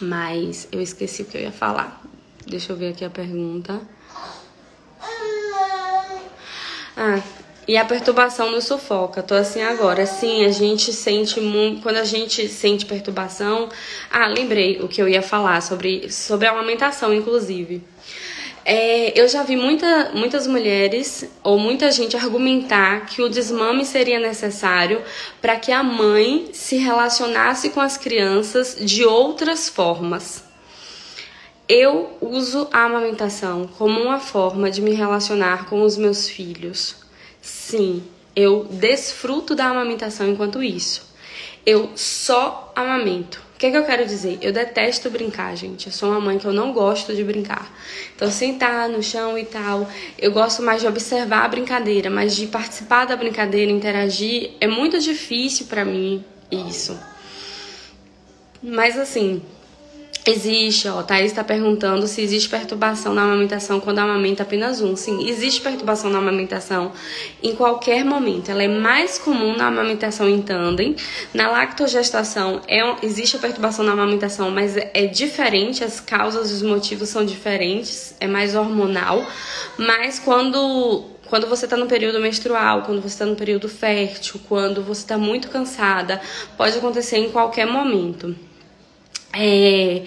Mas 0.01 0.67
eu 0.71 0.81
esqueci 0.81 1.21
o 1.21 1.25
que 1.25 1.37
eu 1.37 1.41
ia 1.41 1.51
falar. 1.51 2.03
Deixa 2.45 2.73
eu 2.73 2.75
ver 2.75 2.89
aqui 2.89 3.05
a 3.05 3.09
pergunta. 3.09 3.79
Ah, 6.97 7.21
e 7.67 7.77
a 7.77 7.85
perturbação 7.85 8.51
nos 8.51 8.65
sufoca. 8.65 9.23
Tô 9.23 9.33
assim 9.33 9.61
agora. 9.61 10.05
Sim, 10.05 10.45
a 10.45 10.51
gente 10.51 10.93
sente 10.93 11.39
muito. 11.41 11.81
Quando 11.81 11.97
a 11.97 12.03
gente 12.03 12.47
sente 12.47 12.85
perturbação. 12.85 13.69
Ah, 14.11 14.27
lembrei 14.27 14.79
o 14.81 14.87
que 14.87 15.01
eu 15.01 15.07
ia 15.07 15.21
falar 15.21 15.61
sobre, 15.61 16.11
sobre 16.11 16.47
a 16.47 16.51
amamentação, 16.51 17.13
inclusive. 17.13 17.81
É, 18.67 19.19
eu 19.19 19.27
já 19.27 19.43
vi 19.43 19.55
muita, 19.55 20.11
muitas 20.15 20.47
mulheres 20.47 21.29
ou 21.43 21.59
muita 21.59 21.91
gente 21.91 22.17
argumentar 22.17 23.05
que 23.05 23.21
o 23.21 23.29
desmame 23.29 23.85
seria 23.85 24.19
necessário 24.19 25.03
para 25.39 25.55
que 25.55 25.71
a 25.71 25.83
mãe 25.83 26.49
se 26.51 26.77
relacionasse 26.77 27.69
com 27.69 27.79
as 27.79 27.95
crianças 27.95 28.75
de 28.79 29.05
outras 29.05 29.69
formas. 29.69 30.43
Eu 31.69 32.17
uso 32.19 32.67
a 32.71 32.85
amamentação 32.85 33.69
como 33.77 33.99
uma 33.99 34.19
forma 34.19 34.71
de 34.71 34.81
me 34.81 34.93
relacionar 34.93 35.65
com 35.65 35.83
os 35.83 35.95
meus 35.95 36.27
filhos. 36.27 37.04
Sim, 37.45 38.01
eu 38.35 38.63
desfruto 38.71 39.53
da 39.53 39.67
amamentação 39.67 40.27
enquanto 40.27 40.63
isso. 40.63 41.13
Eu 41.63 41.91
só 41.95 42.73
amamento. 42.75 43.39
O 43.53 43.57
que, 43.59 43.67
é 43.67 43.71
que 43.71 43.77
eu 43.77 43.85
quero 43.85 44.03
dizer? 44.03 44.39
Eu 44.41 44.51
detesto 44.51 45.11
brincar, 45.11 45.55
gente. 45.55 45.85
Eu 45.85 45.93
sou 45.93 46.09
uma 46.09 46.19
mãe 46.19 46.39
que 46.39 46.45
eu 46.45 46.51
não 46.51 46.73
gosto 46.73 47.15
de 47.15 47.23
brincar. 47.23 47.71
Então, 48.15 48.31
sentar 48.31 48.89
no 48.89 49.01
chão 49.03 49.37
e 49.37 49.45
tal, 49.45 49.87
eu 50.17 50.31
gosto 50.31 50.63
mais 50.63 50.81
de 50.81 50.87
observar 50.87 51.45
a 51.45 51.47
brincadeira, 51.47 52.09
mas 52.09 52.35
de 52.35 52.47
participar 52.47 53.05
da 53.05 53.15
brincadeira, 53.15 53.71
interagir, 53.71 54.53
é 54.59 54.65
muito 54.65 54.99
difícil 54.99 55.67
para 55.67 55.85
mim 55.85 56.25
isso. 56.51 56.99
Mas 58.61 58.97
assim, 58.97 59.43
Existe, 60.27 60.87
ó, 60.87 61.03
Thaís 61.03 61.27
está 61.27 61.43
perguntando 61.43 62.07
se 62.07 62.19
existe 62.19 62.49
perturbação 62.49 63.13
na 63.13 63.21
amamentação 63.21 63.79
quando 63.79 63.99
amamenta 63.99 64.41
apenas 64.41 64.81
um. 64.81 64.95
Sim, 64.95 65.29
existe 65.29 65.61
perturbação 65.61 66.09
na 66.09 66.17
amamentação 66.17 66.93
em 67.43 67.55
qualquer 67.55 68.03
momento. 68.03 68.49
Ela 68.49 68.63
é 68.63 68.67
mais 68.67 69.19
comum 69.19 69.55
na 69.55 69.67
amamentação 69.67 70.27
em 70.27 70.41
tandem. 70.41 70.95
Na 71.31 71.51
lactogestação 71.51 72.59
é, 72.67 72.81
existe 73.05 73.35
a 73.35 73.39
perturbação 73.39 73.85
na 73.85 73.91
amamentação, 73.91 74.49
mas 74.49 74.75
é, 74.75 74.89
é 74.95 75.05
diferente, 75.05 75.83
as 75.83 75.99
causas 75.99 76.49
e 76.49 76.55
os 76.55 76.63
motivos 76.63 77.09
são 77.09 77.23
diferentes, 77.23 78.15
é 78.19 78.25
mais 78.25 78.55
hormonal. 78.55 79.23
Mas 79.77 80.17
quando 80.17 81.05
quando 81.27 81.45
você 81.45 81.65
está 81.65 81.77
no 81.77 81.85
período 81.85 82.19
menstrual, 82.19 82.81
quando 82.81 82.99
você 82.99 83.09
está 83.09 83.25
no 83.27 83.35
período 83.35 83.69
fértil, 83.69 84.41
quando 84.49 84.81
você 84.81 85.01
está 85.01 85.19
muito 85.19 85.49
cansada, 85.49 86.19
pode 86.57 86.75
acontecer 86.79 87.17
em 87.17 87.29
qualquer 87.29 87.67
momento. 87.67 88.35
É... 89.35 90.03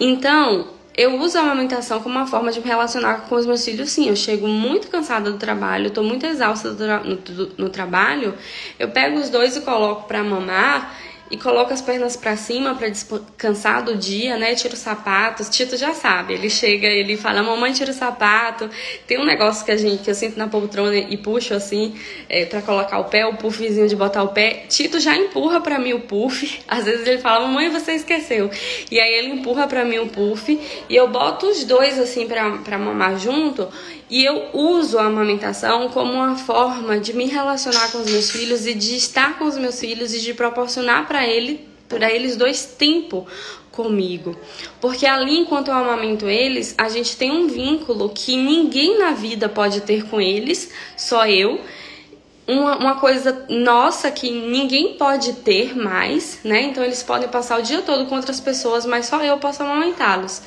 Então, 0.00 0.68
eu 0.96 1.18
uso 1.20 1.36
a 1.38 1.40
amamentação 1.40 2.00
como 2.00 2.14
uma 2.14 2.26
forma 2.26 2.52
de 2.52 2.60
me 2.60 2.66
relacionar 2.66 3.26
com 3.28 3.34
os 3.34 3.44
meus 3.46 3.64
filhos, 3.64 3.90
sim. 3.90 4.08
Eu 4.08 4.16
chego 4.16 4.46
muito 4.46 4.88
cansada 4.88 5.30
do 5.30 5.38
trabalho, 5.38 5.88
estou 5.88 6.04
muito 6.04 6.24
exausta 6.24 6.72
do 6.72 6.86
no, 6.86 7.52
no, 7.58 7.68
trabalho. 7.68 8.34
Eu 8.78 8.88
pego 8.88 9.18
os 9.18 9.28
dois 9.28 9.56
e 9.56 9.60
coloco 9.62 10.06
para 10.06 10.22
mamar 10.22 10.96
e 11.34 11.36
coloco 11.36 11.72
as 11.72 11.82
pernas 11.82 12.16
para 12.16 12.36
cima 12.36 12.76
para 12.76 12.88
descansar 12.88 13.82
do 13.82 13.96
dia, 13.96 14.38
né? 14.38 14.54
Tira 14.54 14.74
os 14.74 14.78
sapatos. 14.78 15.48
Tito 15.48 15.76
já 15.76 15.92
sabe, 15.92 16.34
ele 16.34 16.48
chega, 16.48 16.86
ele 16.86 17.16
fala: 17.16 17.42
"Mamãe, 17.42 17.72
tira 17.72 17.90
o 17.90 17.94
sapato". 17.94 18.70
Tem 19.04 19.18
um 19.18 19.24
negócio 19.24 19.64
que 19.64 19.72
a 19.72 19.76
gente 19.76 20.04
que 20.04 20.10
eu 20.10 20.14
sinto 20.14 20.38
na 20.38 20.46
poltrona 20.46 20.96
e 20.96 21.16
puxo 21.16 21.52
assim, 21.52 21.96
é, 22.28 22.44
para 22.44 22.62
colocar 22.62 23.00
o 23.00 23.04
pé, 23.06 23.26
o 23.26 23.34
puffzinho 23.34 23.88
de 23.88 23.96
botar 23.96 24.22
o 24.22 24.28
pé. 24.28 24.66
Tito 24.68 25.00
já 25.00 25.16
empurra 25.16 25.60
para 25.60 25.76
mim 25.76 25.92
o 25.92 26.00
puff. 26.02 26.60
Às 26.68 26.84
vezes 26.84 27.04
ele 27.04 27.18
fala: 27.18 27.48
"Mamãe, 27.48 27.68
você 27.68 27.94
esqueceu". 27.94 28.48
E 28.88 29.00
aí 29.00 29.14
ele 29.14 29.30
empurra 29.30 29.66
para 29.66 29.84
mim 29.84 29.98
o 29.98 30.06
puff 30.06 30.60
e 30.88 30.94
eu 30.94 31.08
boto 31.08 31.46
os 31.46 31.64
dois 31.64 31.98
assim 31.98 32.28
para 32.28 32.78
mamar 32.78 33.18
junto 33.18 33.68
e 34.10 34.24
eu 34.24 34.50
uso 34.52 34.98
a 34.98 35.06
amamentação 35.06 35.88
como 35.88 36.12
uma 36.12 36.36
forma 36.36 37.00
de 37.00 37.14
me 37.14 37.26
relacionar 37.26 37.90
com 37.90 37.98
os 37.98 38.10
meus 38.10 38.30
filhos 38.30 38.66
e 38.66 38.74
de 38.74 38.96
estar 38.96 39.38
com 39.38 39.44
os 39.44 39.56
meus 39.56 39.80
filhos 39.80 40.12
e 40.14 40.20
de 40.20 40.34
proporcionar 40.34 41.08
para 41.08 41.23
ele, 41.26 41.68
para 41.88 42.12
eles 42.12 42.36
dois 42.36 42.64
tempo 42.64 43.26
comigo. 43.70 44.36
Porque 44.80 45.06
ali, 45.06 45.38
enquanto 45.38 45.68
eu 45.68 45.74
amamento 45.74 46.28
eles, 46.28 46.74
a 46.78 46.88
gente 46.88 47.16
tem 47.16 47.30
um 47.30 47.48
vínculo 47.48 48.08
que 48.08 48.36
ninguém 48.36 48.98
na 48.98 49.10
vida 49.10 49.48
pode 49.48 49.80
ter 49.80 50.04
com 50.08 50.20
eles, 50.20 50.70
só 50.96 51.26
eu. 51.26 51.60
Uma, 52.46 52.76
uma 52.76 52.94
coisa 52.96 53.46
nossa 53.48 54.10
que 54.10 54.30
ninguém 54.30 54.94
pode 54.94 55.32
ter 55.34 55.74
mais, 55.76 56.40
né? 56.44 56.62
Então 56.62 56.84
eles 56.84 57.02
podem 57.02 57.28
passar 57.28 57.58
o 57.58 57.62
dia 57.62 57.80
todo 57.80 58.06
com 58.06 58.16
outras 58.16 58.38
pessoas, 58.38 58.84
mas 58.84 59.06
só 59.06 59.22
eu 59.22 59.38
posso 59.38 59.62
amamentá-los. 59.62 60.42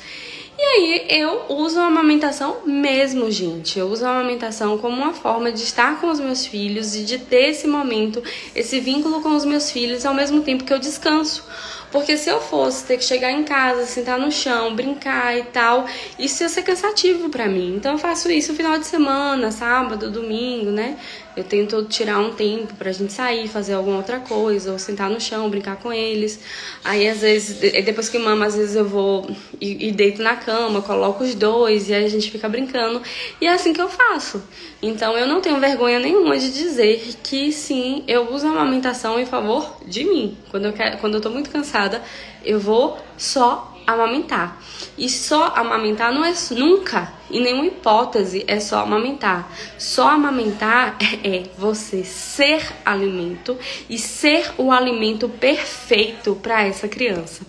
E 0.60 0.60
aí 0.60 1.06
eu 1.08 1.44
uso 1.50 1.78
a 1.78 1.86
amamentação 1.86 2.62
mesmo, 2.66 3.30
gente. 3.30 3.78
Eu 3.78 3.86
uso 3.86 4.04
a 4.04 4.10
amamentação 4.10 4.76
como 4.76 4.96
uma 4.96 5.12
forma 5.12 5.52
de 5.52 5.62
estar 5.62 6.00
com 6.00 6.10
os 6.10 6.18
meus 6.18 6.44
filhos 6.44 6.96
e 6.96 7.04
de 7.04 7.16
ter 7.16 7.50
esse 7.50 7.68
momento, 7.68 8.20
esse 8.56 8.80
vínculo 8.80 9.22
com 9.22 9.36
os 9.36 9.44
meus 9.44 9.70
filhos 9.70 10.04
ao 10.04 10.12
mesmo 10.12 10.40
tempo 10.42 10.64
que 10.64 10.72
eu 10.72 10.80
descanso. 10.80 11.46
Porque 11.92 12.16
se 12.16 12.28
eu 12.28 12.40
fosse 12.40 12.84
ter 12.84 12.98
que 12.98 13.04
chegar 13.04 13.30
em 13.30 13.44
casa, 13.44 13.86
sentar 13.86 14.18
no 14.18 14.32
chão, 14.32 14.74
brincar 14.74 15.38
e 15.38 15.44
tal, 15.44 15.86
isso 16.18 16.42
ia 16.42 16.48
ser 16.48 16.62
cansativo 16.62 17.28
para 17.30 17.46
mim. 17.46 17.76
Então 17.76 17.92
eu 17.92 17.98
faço 17.98 18.28
isso 18.28 18.50
no 18.50 18.56
final 18.56 18.78
de 18.78 18.86
semana, 18.86 19.52
sábado, 19.52 20.10
domingo, 20.10 20.72
né? 20.72 20.98
Eu 21.36 21.44
tento 21.44 21.84
tirar 21.84 22.18
um 22.18 22.32
tempo 22.32 22.74
pra 22.74 22.90
gente 22.90 23.12
sair, 23.12 23.48
fazer 23.48 23.74
alguma 23.74 23.98
outra 23.98 24.18
coisa, 24.18 24.72
ou 24.72 24.78
sentar 24.78 25.08
no 25.08 25.20
chão, 25.20 25.48
brincar 25.48 25.76
com 25.76 25.92
eles. 25.92 26.40
Aí 26.84 27.08
às 27.08 27.20
vezes, 27.20 27.58
depois 27.84 28.08
que 28.08 28.18
mama, 28.18 28.46
às 28.46 28.56
vezes 28.56 28.74
eu 28.74 28.84
vou 28.84 29.30
e, 29.60 29.88
e 29.88 29.92
deito 29.92 30.22
na 30.22 30.36
cama, 30.36 30.82
coloco 30.82 31.22
os 31.22 31.34
dois 31.34 31.88
e 31.88 31.94
aí 31.94 32.04
a 32.04 32.08
gente 32.08 32.30
fica 32.30 32.48
brincando. 32.48 33.00
E 33.40 33.46
é 33.46 33.52
assim 33.52 33.72
que 33.72 33.80
eu 33.80 33.88
faço. 33.88 34.42
Então 34.82 35.16
eu 35.16 35.26
não 35.26 35.40
tenho 35.40 35.60
vergonha 35.60 35.98
nenhuma 35.98 36.38
de 36.38 36.52
dizer 36.52 37.14
que 37.22 37.52
sim, 37.52 38.04
eu 38.08 38.32
uso 38.32 38.46
a 38.46 38.50
amamentação 38.50 39.18
em 39.18 39.26
favor 39.26 39.76
de 39.86 40.04
mim. 40.04 40.36
Quando 40.50 40.66
eu, 40.66 40.72
quero, 40.72 40.98
quando 40.98 41.14
eu 41.14 41.20
tô 41.20 41.30
muito 41.30 41.50
cansada, 41.50 42.02
eu 42.44 42.58
vou 42.58 42.98
só 43.16 43.77
amamentar. 43.92 44.60
E 44.96 45.08
só 45.08 45.52
amamentar 45.56 46.12
não 46.12 46.24
é 46.24 46.34
nunca, 46.50 47.12
em 47.30 47.40
nenhuma 47.40 47.66
hipótese, 47.66 48.44
é 48.46 48.60
só 48.60 48.80
amamentar. 48.80 49.50
Só 49.78 50.08
amamentar 50.08 50.96
é 51.24 51.44
você 51.56 52.04
ser 52.04 52.62
alimento 52.84 53.56
e 53.88 53.98
ser 53.98 54.52
o 54.58 54.70
alimento 54.70 55.28
perfeito 55.28 56.34
para 56.36 56.62
essa 56.62 56.86
criança. 56.86 57.46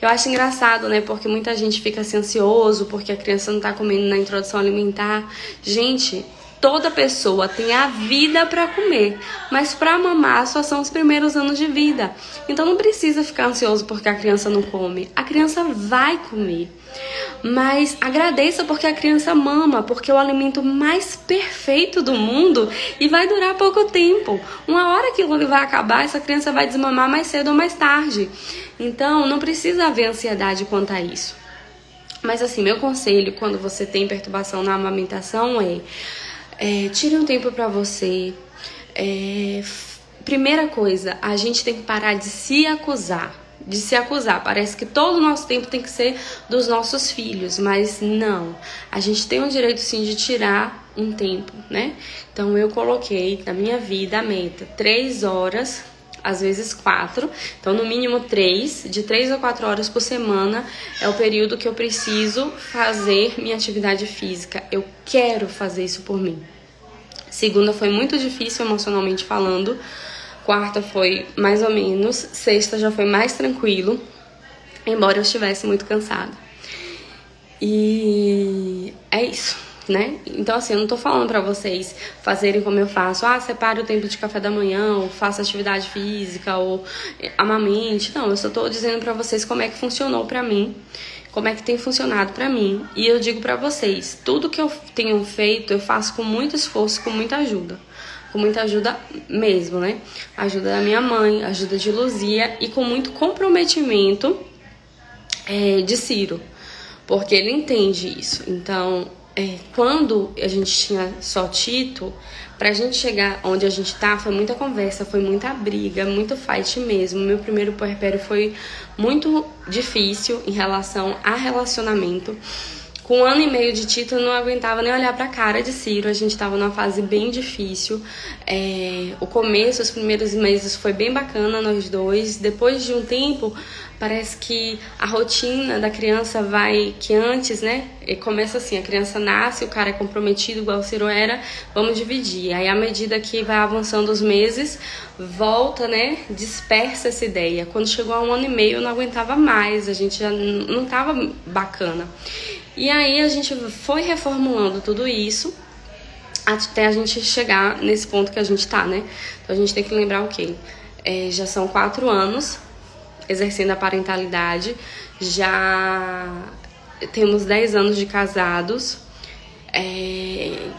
Eu 0.00 0.08
acho 0.08 0.28
engraçado, 0.28 0.88
né? 0.88 1.00
Porque 1.00 1.26
muita 1.26 1.56
gente 1.56 1.80
fica 1.80 2.02
assim, 2.02 2.18
ansioso 2.18 2.86
porque 2.86 3.10
a 3.10 3.16
criança 3.16 3.50
não 3.50 3.60
tá 3.60 3.72
comendo 3.72 4.08
na 4.08 4.16
introdução 4.16 4.60
alimentar. 4.60 5.28
Gente, 5.62 6.24
Toda 6.60 6.90
pessoa 6.90 7.48
tem 7.48 7.72
a 7.72 7.86
vida 7.86 8.44
para 8.44 8.68
comer, 8.68 9.18
mas 9.50 9.72
para 9.72 9.98
mamar 9.98 10.46
só 10.46 10.62
são 10.62 10.82
os 10.82 10.90
primeiros 10.90 11.34
anos 11.34 11.56
de 11.56 11.66
vida. 11.66 12.14
Então 12.48 12.66
não 12.66 12.76
precisa 12.76 13.24
ficar 13.24 13.46
ansioso 13.46 13.86
porque 13.86 14.08
a 14.08 14.14
criança 14.14 14.50
não 14.50 14.60
come. 14.60 15.10
A 15.16 15.22
criança 15.22 15.64
vai 15.64 16.18
comer. 16.18 16.70
Mas 17.42 17.96
agradeça 17.98 18.64
porque 18.64 18.86
a 18.86 18.92
criança 18.92 19.34
mama, 19.34 19.82
porque 19.82 20.10
é 20.10 20.14
o 20.14 20.18
alimento 20.18 20.62
mais 20.62 21.16
perfeito 21.16 22.02
do 22.02 22.12
mundo 22.12 22.68
e 22.98 23.08
vai 23.08 23.26
durar 23.26 23.54
pouco 23.54 23.86
tempo. 23.86 24.38
Uma 24.68 24.94
hora 24.94 25.12
que 25.12 25.22
ele 25.22 25.46
vai 25.46 25.62
acabar, 25.62 26.04
essa 26.04 26.20
criança 26.20 26.52
vai 26.52 26.66
desmamar 26.66 27.08
mais 27.08 27.28
cedo 27.28 27.48
ou 27.48 27.54
mais 27.54 27.72
tarde. 27.72 28.28
Então 28.78 29.26
não 29.26 29.38
precisa 29.38 29.86
haver 29.86 30.08
ansiedade 30.08 30.66
quanto 30.66 30.92
a 30.92 31.00
isso. 31.00 31.34
Mas 32.22 32.42
assim, 32.42 32.62
meu 32.62 32.78
conselho 32.78 33.32
quando 33.32 33.56
você 33.56 33.86
tem 33.86 34.06
perturbação 34.06 34.62
na 34.62 34.74
amamentação 34.74 35.58
é 35.58 35.80
é, 36.60 36.90
tire 36.90 37.16
um 37.16 37.24
tempo 37.24 37.50
para 37.50 37.66
você. 37.66 38.34
É, 38.94 39.64
primeira 40.26 40.68
coisa, 40.68 41.16
a 41.22 41.34
gente 41.34 41.64
tem 41.64 41.74
que 41.74 41.82
parar 41.82 42.14
de 42.14 42.26
se 42.26 42.66
acusar. 42.66 43.34
De 43.66 43.78
se 43.78 43.96
acusar. 43.96 44.44
Parece 44.44 44.76
que 44.76 44.84
todo 44.84 45.16
o 45.16 45.20
nosso 45.20 45.46
tempo 45.46 45.66
tem 45.66 45.80
que 45.80 45.88
ser 45.88 46.18
dos 46.50 46.68
nossos 46.68 47.10
filhos, 47.10 47.58
mas 47.58 48.00
não. 48.02 48.54
A 48.92 49.00
gente 49.00 49.26
tem 49.26 49.42
o 49.42 49.48
direito 49.48 49.80
sim 49.80 50.04
de 50.04 50.14
tirar 50.14 50.90
um 50.96 51.12
tempo, 51.12 51.52
né? 51.70 51.94
Então 52.32 52.56
eu 52.58 52.68
coloquei 52.68 53.42
na 53.46 53.54
minha 53.54 53.78
vida 53.78 54.18
a 54.18 54.22
meta: 54.22 54.66
três 54.76 55.22
horas 55.22 55.82
às 56.22 56.40
vezes 56.40 56.74
quatro. 56.74 57.30
Então, 57.60 57.72
no 57.72 57.84
mínimo 57.86 58.20
três, 58.20 58.84
de 58.88 59.02
três 59.02 59.30
a 59.30 59.38
quatro 59.38 59.66
horas 59.66 59.88
por 59.88 60.00
semana 60.00 60.64
é 61.00 61.08
o 61.08 61.14
período 61.14 61.56
que 61.56 61.66
eu 61.66 61.74
preciso 61.74 62.50
fazer 62.50 63.34
minha 63.38 63.54
atividade 63.54 64.06
física. 64.06 64.62
Eu 64.70 64.84
quero 65.04 65.48
fazer 65.48 65.84
isso 65.84 66.02
por 66.02 66.18
mim. 66.20 66.42
Segunda 67.30 67.72
foi 67.72 67.90
muito 67.90 68.18
difícil 68.18 68.66
emocionalmente 68.66 69.24
falando. 69.24 69.78
Quarta 70.44 70.82
foi 70.82 71.26
mais 71.36 71.62
ou 71.62 71.70
menos. 71.70 72.16
Sexta 72.16 72.78
já 72.78 72.90
foi 72.90 73.04
mais 73.04 73.34
tranquilo, 73.34 74.00
embora 74.86 75.18
eu 75.18 75.22
estivesse 75.22 75.66
muito 75.66 75.84
cansada. 75.84 76.32
E 77.62 78.92
é 79.10 79.22
isso 79.22 79.69
né? 79.90 80.18
Então, 80.26 80.56
assim, 80.56 80.74
eu 80.74 80.80
não 80.80 80.86
tô 80.86 80.96
falando 80.96 81.28
para 81.28 81.40
vocês 81.40 81.94
fazerem 82.22 82.62
como 82.62 82.78
eu 82.78 82.86
faço, 82.86 83.26
ah, 83.26 83.38
separe 83.40 83.80
o 83.80 83.84
tempo 83.84 84.08
de 84.08 84.16
café 84.16 84.40
da 84.40 84.50
manhã, 84.50 84.96
ou 84.96 85.08
faça 85.08 85.42
atividade 85.42 85.88
física, 85.90 86.56
ou 86.56 86.84
amamente. 87.36 88.12
Não, 88.14 88.30
eu 88.30 88.36
só 88.36 88.48
tô 88.48 88.68
dizendo 88.68 89.00
para 89.00 89.12
vocês 89.12 89.44
como 89.44 89.62
é 89.62 89.68
que 89.68 89.76
funcionou 89.76 90.24
para 90.24 90.42
mim, 90.42 90.74
como 91.32 91.48
é 91.48 91.54
que 91.54 91.62
tem 91.62 91.76
funcionado 91.76 92.32
para 92.32 92.48
mim. 92.48 92.84
E 92.96 93.06
eu 93.06 93.18
digo 93.18 93.40
para 93.40 93.56
vocês, 93.56 94.18
tudo 94.24 94.48
que 94.48 94.60
eu 94.60 94.70
tenho 94.94 95.22
feito, 95.24 95.72
eu 95.72 95.80
faço 95.80 96.14
com 96.14 96.22
muito 96.22 96.56
esforço, 96.56 97.02
com 97.02 97.10
muita 97.10 97.36
ajuda. 97.36 97.78
Com 98.32 98.38
muita 98.38 98.62
ajuda 98.62 98.96
mesmo, 99.28 99.80
né? 99.80 100.00
Ajuda 100.36 100.76
da 100.76 100.80
minha 100.80 101.00
mãe, 101.00 101.42
ajuda 101.42 101.76
de 101.76 101.90
Luzia 101.90 102.56
e 102.60 102.68
com 102.68 102.84
muito 102.84 103.10
comprometimento 103.10 104.38
é, 105.46 105.82
de 105.82 105.96
Ciro 105.96 106.40
porque 107.10 107.34
ele 107.34 107.50
entende 107.50 108.20
isso. 108.20 108.44
Então, 108.46 109.10
é, 109.40 109.58
quando 109.74 110.32
a 110.36 110.46
gente 110.46 110.70
tinha 110.70 111.14
só 111.18 111.48
Tito, 111.48 112.12
pra 112.58 112.74
gente 112.74 112.94
chegar 112.94 113.40
onde 113.42 113.64
a 113.64 113.70
gente 113.70 113.94
tá, 113.94 114.18
foi 114.18 114.32
muita 114.32 114.54
conversa, 114.54 115.02
foi 115.02 115.20
muita 115.20 115.54
briga, 115.54 116.04
muito 116.04 116.36
fight 116.36 116.78
mesmo. 116.78 117.18
Meu 117.20 117.38
primeiro 117.38 117.72
puerpério 117.72 118.20
foi 118.20 118.54
muito 118.98 119.46
difícil 119.66 120.42
em 120.46 120.50
relação 120.50 121.16
a 121.24 121.36
relacionamento. 121.36 122.36
Com 123.10 123.22
um 123.22 123.24
ano 123.24 123.40
e 123.40 123.50
meio 123.50 123.72
de 123.72 124.06
eu 124.08 124.20
não 124.20 124.30
aguentava 124.30 124.82
nem 124.82 124.92
olhar 124.92 125.12
pra 125.16 125.26
cara 125.26 125.64
de 125.64 125.72
Ciro. 125.72 126.08
A 126.08 126.12
gente 126.12 126.38
tava 126.38 126.56
numa 126.56 126.70
fase 126.70 127.02
bem 127.02 127.28
difícil. 127.28 128.00
É, 128.46 129.14
o 129.18 129.26
começo, 129.26 129.82
os 129.82 129.90
primeiros 129.90 130.32
meses, 130.32 130.76
foi 130.76 130.92
bem 130.92 131.12
bacana, 131.12 131.60
nós 131.60 131.88
dois. 131.88 132.36
Depois 132.36 132.84
de 132.84 132.94
um 132.94 133.04
tempo, 133.04 133.52
parece 133.98 134.36
que 134.36 134.78
a 134.96 135.06
rotina 135.06 135.80
da 135.80 135.90
criança 135.90 136.40
vai 136.40 136.94
que 137.00 137.12
antes, 137.12 137.60
né? 137.62 137.88
Começa 138.22 138.58
assim, 138.58 138.78
a 138.78 138.82
criança 138.82 139.18
nasce, 139.18 139.64
o 139.64 139.68
cara 139.68 139.90
é 139.90 139.92
comprometido 139.92 140.60
igual 140.60 140.78
o 140.78 140.82
Ciro 140.84 141.08
era, 141.08 141.40
vamos 141.74 141.98
dividir. 141.98 142.52
Aí 142.52 142.68
à 142.68 142.76
medida 142.76 143.18
que 143.18 143.42
vai 143.42 143.56
avançando 143.56 144.10
os 144.10 144.22
meses, 144.22 144.78
volta, 145.18 145.88
né? 145.88 146.18
Dispersa 146.30 147.08
essa 147.08 147.24
ideia. 147.24 147.66
Quando 147.66 147.88
chegou 147.88 148.14
a 148.14 148.22
um 148.22 148.32
ano 148.32 148.44
e 148.44 148.48
meio, 148.48 148.76
eu 148.76 148.80
não 148.80 148.90
aguentava 148.90 149.34
mais, 149.34 149.88
a 149.88 149.92
gente 149.92 150.20
já 150.20 150.30
não 150.30 150.84
tava 150.84 151.28
bacana. 151.44 152.06
E 152.80 152.88
aí 152.88 153.20
a 153.20 153.28
gente 153.28 153.54
foi 153.54 154.00
reformulando 154.00 154.80
tudo 154.80 155.06
isso 155.06 155.54
até 156.46 156.86
a 156.86 156.92
gente 156.92 157.20
chegar 157.20 157.76
nesse 157.76 158.06
ponto 158.06 158.32
que 158.32 158.38
a 158.38 158.42
gente 158.42 158.66
tá, 158.66 158.86
né? 158.86 159.04
Então 159.44 159.54
a 159.54 159.58
gente 159.58 159.74
tem 159.74 159.84
que 159.84 159.94
lembrar 159.94 160.22
o 160.22 160.28
quê? 160.28 160.54
É, 161.04 161.28
já 161.30 161.44
são 161.44 161.68
quatro 161.68 162.08
anos 162.08 162.58
exercendo 163.28 163.72
a 163.72 163.76
parentalidade. 163.76 164.74
Já 165.20 166.26
temos 167.12 167.44
10 167.44 167.74
anos 167.74 167.98
de 167.98 168.06
casados. 168.06 168.96
É, 169.74 170.70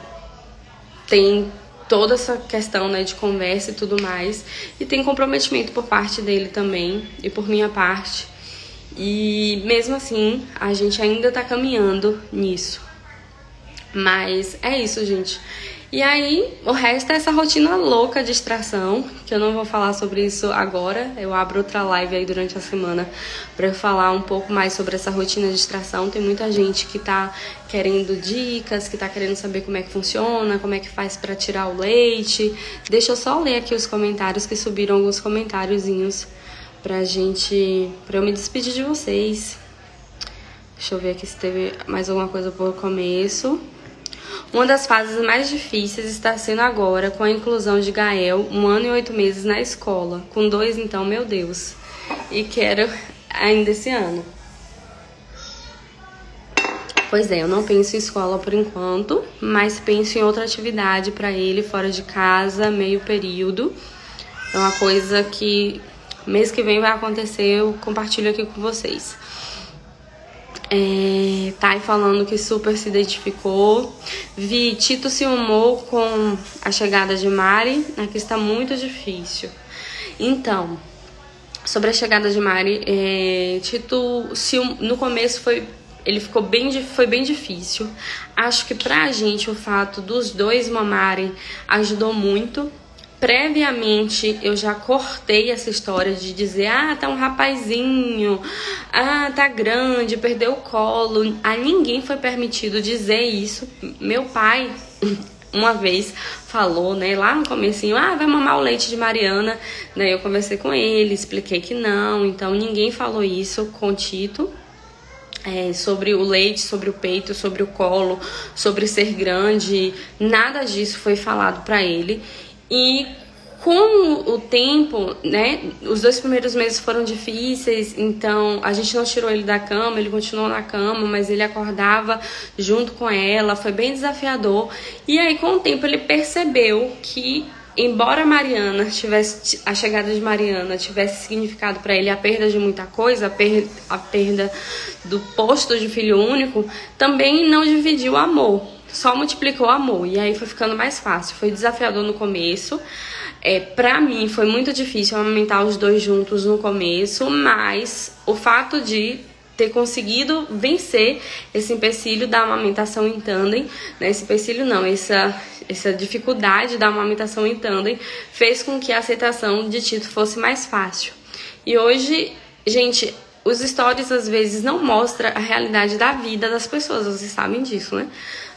tem 1.08 1.52
toda 1.88 2.16
essa 2.16 2.36
questão 2.36 2.90
né, 2.90 3.04
de 3.04 3.14
conversa 3.14 3.70
e 3.70 3.74
tudo 3.76 4.02
mais. 4.02 4.44
E 4.80 4.88
tem 4.88 5.04
comprometimento 5.04 5.72
por 5.72 5.84
parte 5.84 6.20
dele 6.20 6.48
também 6.48 7.08
e 7.22 7.30
por 7.30 7.48
minha 7.48 7.70
parte. 7.70 8.31
E 8.98 9.62
mesmo 9.66 9.96
assim, 9.96 10.46
a 10.60 10.74
gente 10.74 11.02
ainda 11.02 11.32
tá 11.32 11.44
caminhando 11.44 12.22
nisso. 12.32 12.82
Mas 13.94 14.58
é 14.62 14.82
isso, 14.82 15.06
gente. 15.06 15.40
E 15.94 16.02
aí, 16.02 16.58
o 16.66 16.72
resto 16.72 17.12
é 17.12 17.18
essa 17.18 17.32
rotina 17.32 17.76
louca 17.76 18.24
de 18.24 18.32
extração, 18.32 19.04
que 19.26 19.34
eu 19.34 19.40
não 19.40 19.52
vou 19.52 19.66
falar 19.66 19.92
sobre 19.92 20.26
isso 20.26 20.50
agora. 20.50 21.12
Eu 21.18 21.34
abro 21.34 21.58
outra 21.58 21.84
live 21.84 22.16
aí 22.16 22.26
durante 22.26 22.58
a 22.58 22.62
semana 22.62 23.10
para 23.58 23.74
falar 23.74 24.14
um 24.14 24.22
pouco 24.22 24.54
mais 24.54 24.72
sobre 24.72 24.96
essa 24.96 25.12
rotina 25.12 25.50
de 25.50 25.56
extração. 25.56 26.10
Tem 26.10 26.22
muita 26.22 26.50
gente 26.50 26.86
que 26.86 26.98
tá 26.98 27.36
querendo 27.68 28.16
dicas, 28.16 28.88
que 28.88 28.96
tá 28.96 29.10
querendo 29.10 29.36
saber 29.36 29.62
como 29.62 29.76
é 29.76 29.82
que 29.82 29.90
funciona, 29.90 30.58
como 30.60 30.74
é 30.74 30.80
que 30.80 30.88
faz 30.88 31.18
para 31.18 31.36
tirar 31.36 31.68
o 31.68 31.78
leite. 31.78 32.56
Deixa 32.90 33.12
eu 33.12 33.18
só 33.18 33.38
ler 33.42 33.58
aqui 33.58 33.76
os 33.76 33.86
comentários 33.86 34.46
que 34.46 34.56
subiram 34.56 34.96
alguns 34.96 35.20
comentáriozinhos 35.20 36.26
pra 36.82 37.04
gente, 37.04 37.92
para 38.06 38.18
eu 38.18 38.24
me 38.24 38.32
despedir 38.32 38.74
de 38.74 38.84
vocês. 38.84 39.58
Deixa 40.76 40.96
eu 40.96 41.00
ver 41.00 41.12
aqui 41.12 41.28
se 41.28 41.36
teve 41.36 41.74
mais 41.88 42.10
alguma 42.10 42.28
coisa 42.28 42.52
por 42.52 42.74
começo. 42.74 43.60
Uma 44.52 44.66
das 44.66 44.88
fases 44.88 45.24
mais 45.24 45.50
difíceis 45.50 46.10
está 46.10 46.38
sendo 46.38 46.62
agora 46.62 47.12
com 47.12 47.24
a 47.24 47.30
inclusão 47.30 47.80
de 47.80 47.92
Gael, 47.92 48.48
um 48.52 48.68
ano 48.68 48.88
e 48.88 48.90
oito 48.90 49.14
meses 49.14 49.46
na 49.46 49.62
escola. 49.62 50.24
Com 50.34 50.50
dois, 50.50 50.78
então, 50.78 51.06
meu 51.06 51.24
Deus. 51.24 51.74
E 52.30 52.44
quero 52.44 52.90
ainda 53.30 53.72
esse 53.72 53.90
ano. 53.90 54.26
Pois 57.10 57.30
é, 57.30 57.44
eu 57.44 57.48
não 57.48 57.64
penso 57.64 57.96
em 57.96 58.00
escola 58.00 58.40
por 58.40 58.54
enquanto, 58.54 59.24
mas 59.42 59.80
penso 59.80 60.18
em 60.18 60.24
outra 60.24 60.46
atividade 60.46 61.12
para 61.12 61.32
ele 61.32 61.62
fora 61.62 61.92
de 61.92 62.04
casa, 62.04 62.72
meio 62.72 63.02
período. 63.02 63.74
É 64.54 64.58
uma 64.58 64.72
coisa 64.72 65.24
que 65.24 65.82
mês 66.26 66.52
que 66.52 66.62
vem 66.62 66.80
vai 66.80 66.92
acontecer, 66.92 67.44
eu 67.44 67.74
compartilho 67.82 68.30
aqui 68.30 68.46
com 68.46 68.62
vocês. 68.62 69.16
É, 70.70 71.52
Thay 71.60 71.82
falando 71.82 72.26
que 72.26 72.38
super 72.38 72.78
se 72.78 72.88
identificou. 72.88 73.94
Vi 74.38 74.76
Tito 74.76 75.10
se 75.10 75.26
humou 75.26 75.78
com 75.84 76.38
a 76.62 76.72
chegada 76.72 77.16
de 77.16 77.28
Mari. 77.28 77.86
Aqui 77.98 78.18
está 78.18 78.38
muito 78.38 78.76
difícil. 78.78 79.50
Então, 80.18 80.80
sobre 81.66 81.90
a 81.90 81.94
chegada 81.94 82.30
de 82.30 82.40
Mari, 82.40 82.84
é, 82.88 83.60
Tito 83.62 84.30
se, 84.34 84.58
no 84.58 84.98
começo 84.98 85.42
foi 85.42 85.68
ele 86.06 86.20
ficou 86.20 86.42
bem, 86.42 86.72
foi 86.84 87.06
bem 87.06 87.24
difícil. 87.24 87.88
Acho 88.36 88.66
que 88.66 88.74
pra 88.74 89.12
gente 89.12 89.50
o 89.50 89.56
fato 89.56 90.02
dos 90.02 90.32
dois 90.32 90.68
mamarem 90.68 91.32
ajudou 91.68 92.14
muito. 92.14 92.72
Previamente 93.22 94.40
eu 94.42 94.58
já 94.58 94.74
cortei 94.74 95.52
essa 95.52 95.70
história 95.70 96.16
de 96.16 96.34
dizer: 96.34 96.66
ah, 96.66 96.98
tá 97.00 97.08
um 97.08 97.16
rapazinho, 97.16 98.42
ah, 98.92 99.32
tá 99.36 99.48
grande, 99.48 100.18
perdeu 100.18 100.54
o 100.54 100.56
colo. 100.56 101.38
A 101.44 101.56
ninguém 101.56 102.02
foi 102.02 102.18
permitido 102.18 102.82
dizer 102.82 103.22
isso. 103.22 103.70
Meu 104.00 104.24
pai 104.24 104.72
uma 105.54 105.74
vez 105.74 106.12
falou, 106.48 106.96
né, 106.96 107.16
lá 107.16 107.36
no 107.36 107.48
comecinho, 107.48 107.96
ah, 107.96 108.16
vai 108.16 108.26
mamar 108.26 108.58
o 108.58 108.62
leite 108.62 108.90
de 108.90 108.98
Mariana. 108.98 109.56
Daí 109.96 110.12
eu 110.12 110.20
conversei 110.20 110.58
com 110.58 110.74
ele, 110.74 111.14
expliquei 111.14 111.62
que 111.62 111.76
não, 111.76 112.26
então 112.26 112.56
ninguém 112.56 112.92
falou 112.92 113.24
isso 113.24 113.68
com 113.80 113.94
Tito. 113.94 114.50
É, 115.44 115.74
sobre 115.74 116.14
o 116.14 116.22
leite, 116.22 116.62
sobre 116.62 116.88
o 116.88 116.94
peito, 116.94 117.34
sobre 117.34 117.64
o 117.64 117.68
colo, 117.68 118.20
sobre 118.56 118.86
ser 118.86 119.12
grande, 119.14 119.92
nada 120.20 120.64
disso 120.64 121.00
foi 121.00 121.16
falado 121.16 121.66
para 121.66 121.82
ele. 121.82 122.22
E 122.72 123.06
com 123.62 124.34
o 124.34 124.40
tempo, 124.40 125.16
né, 125.24 125.60
os 125.84 126.02
dois 126.02 126.20
primeiros 126.20 126.56
meses 126.56 126.80
foram 126.80 127.04
difíceis, 127.04 127.96
então 127.96 128.60
a 128.64 128.74
gente 128.74 128.96
não 128.96 129.04
tirou 129.04 129.30
ele 129.30 129.44
da 129.44 129.60
cama, 129.60 130.00
ele 130.00 130.10
continuou 130.10 130.50
na 130.50 130.64
cama, 130.64 131.06
mas 131.06 131.30
ele 131.30 131.44
acordava 131.44 132.20
junto 132.58 132.94
com 132.94 133.08
ela, 133.08 133.56
foi 133.56 133.72
bem 133.72 133.94
desafiador. 133.94 134.70
E 135.08 135.20
aí 135.20 135.38
com 135.38 135.58
o 135.58 135.60
tempo 135.60 135.86
ele 135.86 136.00
percebeu 136.00 136.92
que 137.04 137.46
embora 137.78 138.26
Mariana 138.26 138.86
tivesse 138.86 139.62
a 139.66 139.74
chegada 139.76 140.14
de 140.14 140.20
Mariana 140.20 140.76
tivesse 140.76 141.28
significado 141.28 141.80
para 141.82 141.96
ele 141.96 142.10
a 142.10 142.18
perda 142.18 142.50
de 142.50 142.58
muita 142.58 142.86
coisa, 142.86 143.28
a, 143.28 143.30
per, 143.30 143.68
a 143.90 143.98
perda 143.98 144.52
do 145.06 145.20
posto 145.20 145.78
de 145.78 145.88
filho 145.88 146.20
único, 146.20 146.66
também 146.98 147.48
não 147.48 147.64
dividiu 147.64 148.14
o 148.14 148.18
amor, 148.18 148.66
só 148.92 149.16
multiplicou 149.16 149.68
o 149.68 149.70
amor. 149.70 150.06
E 150.08 150.20
aí 150.20 150.36
foi 150.36 150.48
ficando 150.48 150.76
mais 150.76 151.00
fácil. 151.00 151.36
Foi 151.36 151.52
desafiador 151.52 152.04
no 152.04 152.14
começo. 152.14 152.80
É, 153.42 153.60
pra 153.60 154.00
mim 154.00 154.28
foi 154.28 154.46
muito 154.46 154.72
difícil 154.72 155.18
amamentar 155.18 155.66
os 155.66 155.76
dois 155.76 156.02
juntos 156.02 156.46
no 156.46 156.60
começo, 156.60 157.30
mas 157.30 158.16
o 158.26 158.36
fato 158.36 158.82
de 158.82 159.20
ter 159.58 159.70
conseguido 159.70 160.48
vencer 160.50 161.22
esse 161.54 161.74
empecilho 161.74 162.28
da 162.28 162.42
amamentação 162.42 163.08
em 163.08 163.20
tandem, 163.20 163.68
né? 164.00 164.10
Esse 164.10 164.24
empecilho 164.24 164.66
não, 164.66 164.86
essa, 164.86 165.40
essa 165.68 165.94
dificuldade 165.94 166.78
da 166.78 166.88
amamentação 166.88 167.46
em 167.46 167.56
tandem 167.56 168.00
fez 168.32 168.64
com 168.64 168.80
que 168.80 168.92
a 168.92 169.00
aceitação 169.00 169.70
de 169.70 169.82
Tito 169.82 170.10
fosse 170.10 170.40
mais 170.40 170.66
fácil. 170.66 171.14
E 171.66 171.78
hoje, 171.78 172.34
gente, 172.66 173.14
os 173.44 173.60
stories 173.60 174.12
às 174.12 174.28
vezes 174.28 174.64
não 174.64 174.84
mostram 174.84 175.30
a 175.30 175.40
realidade 175.40 175.98
da 175.98 176.12
vida 176.14 176.50
das 176.50 176.66
pessoas, 176.66 177.06
vocês 177.06 177.32
sabem 177.32 177.62
disso, 177.62 177.96
né? 177.96 178.08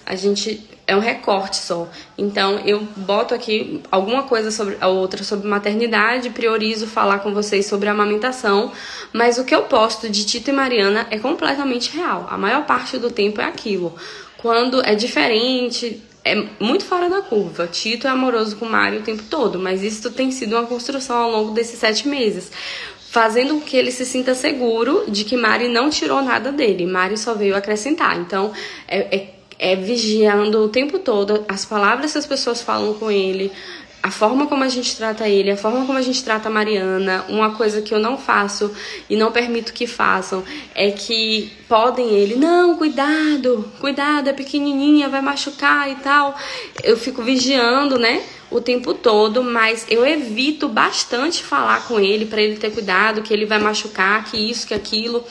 A 0.07 0.14
gente 0.14 0.69
é 0.87 0.95
um 0.95 1.01
recorte 1.01 1.57
só. 1.57 1.88
Então 2.17 2.59
eu 2.61 2.81
boto 2.97 3.35
aqui 3.35 3.83
alguma 3.90 4.25
coisa 4.25 4.51
sobre 4.51 4.77
a 4.81 4.88
outra 4.88 5.25
sobre 5.25 5.49
maternidade, 5.49 6.31
priorizo 6.31 6.87
falar 6.87 7.21
com 7.21 7.33
vocês 7.33 7.67
sobre 7.67 7.88
amamentação, 7.88 8.73
mas 9.12 9.38
o 9.38 9.45
que 9.45 9.55
eu 9.55 9.62
posto 9.62 10.09
de 10.09 10.25
Tito 10.25 10.51
e 10.51 10.53
Mariana 10.53 11.07
é 11.11 11.19
completamente 11.19 11.97
real. 11.97 12.27
A 12.31 12.37
maior 12.37 12.67
parte 12.67 12.99
do 12.99 13.11
tempo 13.11 13.40
é 13.40 13.45
aquilo. 13.45 13.95
Quando 14.38 14.85
é 14.85 14.95
diferente, 14.95 16.03
é 16.25 16.35
muito 16.61 16.85
fora 16.85 17.09
da 17.09 17.23
curva. 17.23 17.67
Tito 17.67 18.07
é 18.07 18.11
amoroso 18.11 18.57
com 18.57 18.67
Mário 18.67 19.01
o 19.01 19.03
tempo 19.03 19.23
todo, 19.29 19.59
mas 19.59 19.83
isso 19.83 20.11
tem 20.11 20.31
sido 20.31 20.57
uma 20.57 20.67
construção 20.67 21.17
ao 21.17 21.31
longo 21.31 21.53
desses 21.53 21.79
sete 21.79 22.09
meses. 22.09 22.51
Fazendo 23.11 23.55
com 23.55 23.61
que 23.61 23.77
ele 23.77 23.93
se 23.93 24.05
sinta 24.05 24.35
seguro 24.35 25.05
de 25.07 25.23
que 25.23 25.37
Mari 25.37 25.69
não 25.69 25.88
tirou 25.88 26.21
nada 26.21 26.51
dele. 26.51 26.85
Mari 26.85 27.17
só 27.17 27.33
veio 27.33 27.55
acrescentar. 27.55 28.19
Então, 28.19 28.53
é, 28.88 29.17
é 29.17 29.34
é, 29.59 29.77
vigiando 29.77 30.62
o 30.62 30.69
tempo 30.69 30.99
todo 30.99 31.45
as 31.49 31.64
palavras 31.64 32.12
que 32.12 32.19
as 32.19 32.27
pessoas 32.27 32.61
falam 32.61 32.95
com 32.95 33.11
ele, 33.11 33.53
a 34.05 34.11
forma 34.11 34.47
como 34.47 34.62
a 34.62 34.69
gente 34.69 34.95
trata 34.95 35.27
ele, 35.27 35.51
a 35.51 35.57
forma 35.57 35.87
como 35.87 35.97
a 35.97 36.03
gente 36.03 36.23
trata 36.23 36.51
a 36.51 36.53
Mariana. 36.53 37.25
Uma 37.27 37.55
coisa 37.55 37.81
que 37.81 37.95
eu 37.95 37.99
não 37.99 38.19
faço 38.19 38.71
e 39.09 39.17
não 39.17 39.33
permito 39.33 39.73
que 39.73 39.87
façam 39.87 40.45
é 40.75 40.90
que 40.90 41.51
podem 41.67 42.11
ele, 42.11 42.37
não, 42.37 42.77
cuidado, 42.77 43.64
cuidado, 43.81 44.29
é 44.29 44.35
pequenininha, 44.35 45.09
vai 45.09 45.23
machucar 45.23 45.90
e 45.90 45.95
tal. 45.97 46.35
Eu 46.83 46.99
fico 46.99 47.23
vigiando, 47.23 47.99
né? 47.99 48.23
o 48.51 48.61
tempo 48.61 48.95
todo, 48.95 49.43
mas 49.43 49.85
eu 49.88 50.07
evito 50.07 50.69
bastante 50.69 51.43
falar 51.43 51.88
com 51.88 51.99
ele 51.99 52.27
para 52.27 52.40
ele 52.40 52.57
ter 52.57 52.71
cuidado, 52.71 53.23
que 53.23 53.33
ele 53.33 53.47
vai 53.47 53.59
machucar, 53.59 54.25
que 54.25 54.37
isso, 54.37 54.67
que 54.67 54.75
aquilo. 54.75 55.25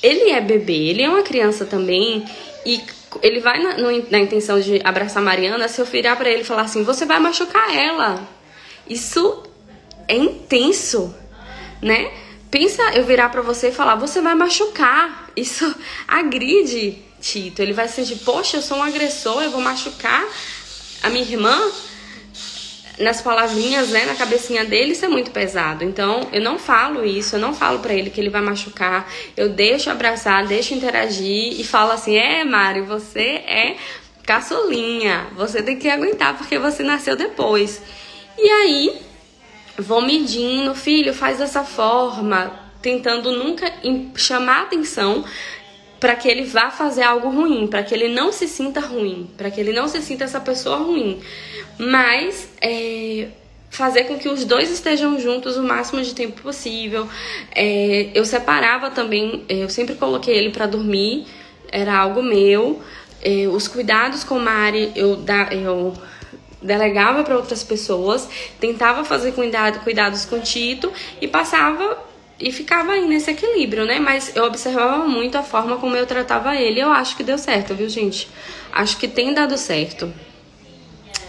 Ele 0.00 0.30
é 0.30 0.40
bebê, 0.40 0.90
ele 0.90 1.02
é 1.02 1.08
uma 1.08 1.22
criança 1.22 1.64
também 1.64 2.24
e 2.64 2.80
ele 3.22 3.40
vai 3.40 3.62
na, 3.62 3.76
no, 3.76 4.10
na 4.10 4.18
intenção 4.18 4.60
de 4.60 4.80
abraçar 4.84 5.22
Mariana, 5.22 5.68
se 5.68 5.80
eu 5.80 5.84
virar 5.84 6.16
para 6.16 6.28
ele 6.28 6.42
e 6.42 6.44
falar 6.44 6.62
assim, 6.62 6.82
você 6.82 7.04
vai 7.04 7.18
machucar 7.18 7.74
ela. 7.74 8.26
Isso 8.88 9.42
é 10.06 10.16
intenso, 10.16 11.14
né? 11.80 12.10
Pensa 12.50 12.82
eu 12.94 13.04
virar 13.04 13.30
para 13.30 13.42
você 13.42 13.68
e 13.68 13.72
falar, 13.72 13.96
você 13.96 14.20
vai 14.20 14.34
machucar. 14.34 15.30
Isso 15.36 15.74
agride 16.06 17.02
Tito. 17.20 17.62
Ele 17.62 17.72
vai 17.72 17.88
sentir, 17.88 18.16
poxa, 18.16 18.58
eu 18.58 18.62
sou 18.62 18.78
um 18.78 18.82
agressor, 18.82 19.42
eu 19.42 19.50
vou 19.50 19.60
machucar 19.60 20.24
a 21.02 21.08
minha 21.08 21.24
irmã 21.24 21.70
nas 22.98 23.20
palavrinhas, 23.20 23.88
né, 23.90 24.04
na 24.04 24.14
cabecinha 24.14 24.64
dele, 24.64 24.92
isso 24.92 25.04
é 25.04 25.08
muito 25.08 25.30
pesado. 25.30 25.84
Então, 25.84 26.28
eu 26.32 26.40
não 26.40 26.58
falo 26.58 27.04
isso, 27.04 27.36
eu 27.36 27.40
não 27.40 27.52
falo 27.52 27.80
para 27.80 27.92
ele 27.92 28.10
que 28.10 28.20
ele 28.20 28.30
vai 28.30 28.40
machucar. 28.40 29.08
Eu 29.36 29.48
deixo 29.48 29.90
abraçar, 29.90 30.46
deixo 30.46 30.74
interagir 30.74 31.60
e 31.60 31.64
falo 31.64 31.92
assim: 31.92 32.16
"É, 32.16 32.44
Mari, 32.44 32.82
você 32.82 33.42
é 33.46 33.76
caçulinha. 34.24 35.26
Você 35.36 35.62
tem 35.62 35.78
que 35.78 35.88
aguentar 35.88 36.36
porque 36.38 36.58
você 36.58 36.82
nasceu 36.82 37.16
depois". 37.16 37.82
E 38.38 38.48
aí, 38.48 39.00
vou 39.78 40.00
medindo, 40.00 40.74
filho, 40.74 41.12
faz 41.12 41.38
dessa 41.38 41.64
forma, 41.64 42.52
tentando 42.80 43.32
nunca 43.32 43.72
chamar 44.14 44.62
atenção 44.62 45.24
para 46.00 46.14
que 46.16 46.28
ele 46.28 46.44
vá 46.44 46.70
fazer 46.70 47.02
algo 47.02 47.28
ruim, 47.28 47.66
para 47.66 47.82
que 47.82 47.94
ele 47.94 48.08
não 48.08 48.32
se 48.32 48.46
sinta 48.46 48.80
ruim, 48.80 49.30
para 49.36 49.50
que 49.50 49.60
ele 49.60 49.72
não 49.72 49.88
se 49.88 50.00
sinta 50.02 50.24
essa 50.24 50.40
pessoa 50.40 50.76
ruim 50.76 51.20
mas 51.78 52.48
é, 52.60 53.28
fazer 53.70 54.04
com 54.04 54.18
que 54.18 54.28
os 54.28 54.44
dois 54.44 54.70
estejam 54.70 55.18
juntos 55.18 55.56
o 55.56 55.62
máximo 55.62 56.02
de 56.02 56.14
tempo 56.14 56.40
possível. 56.42 57.08
É, 57.54 58.10
eu 58.14 58.24
separava 58.24 58.90
também, 58.90 59.44
é, 59.48 59.56
eu 59.56 59.68
sempre 59.68 59.94
coloquei 59.94 60.36
ele 60.36 60.50
para 60.50 60.66
dormir, 60.66 61.26
era 61.70 61.96
algo 61.96 62.22
meu. 62.22 62.80
É, 63.22 63.48
os 63.48 63.66
cuidados 63.66 64.22
com 64.22 64.38
Mari 64.38 64.92
eu, 64.94 65.16
da, 65.16 65.48
eu 65.52 65.94
delegava 66.60 67.22
para 67.24 67.36
outras 67.36 67.64
pessoas, 67.64 68.28
tentava 68.60 69.04
fazer 69.04 69.32
cuidado, 69.32 69.80
cuidados 69.82 70.24
com 70.24 70.38
Tito 70.40 70.92
e 71.20 71.28
passava 71.28 71.98
e 72.38 72.50
ficava 72.50 72.92
aí 72.92 73.06
nesse 73.06 73.30
equilíbrio, 73.30 73.84
né? 73.84 73.98
Mas 73.98 74.34
eu 74.34 74.44
observava 74.44 75.06
muito 75.06 75.38
a 75.38 75.42
forma 75.42 75.76
como 75.76 75.96
eu 75.96 76.06
tratava 76.06 76.56
ele. 76.56 76.80
Eu 76.80 76.90
acho 76.90 77.16
que 77.16 77.22
deu 77.22 77.38
certo, 77.38 77.74
viu, 77.74 77.88
gente? 77.88 78.28
Acho 78.72 78.96
que 78.96 79.06
tem 79.06 79.32
dado 79.32 79.56
certo. 79.56 80.12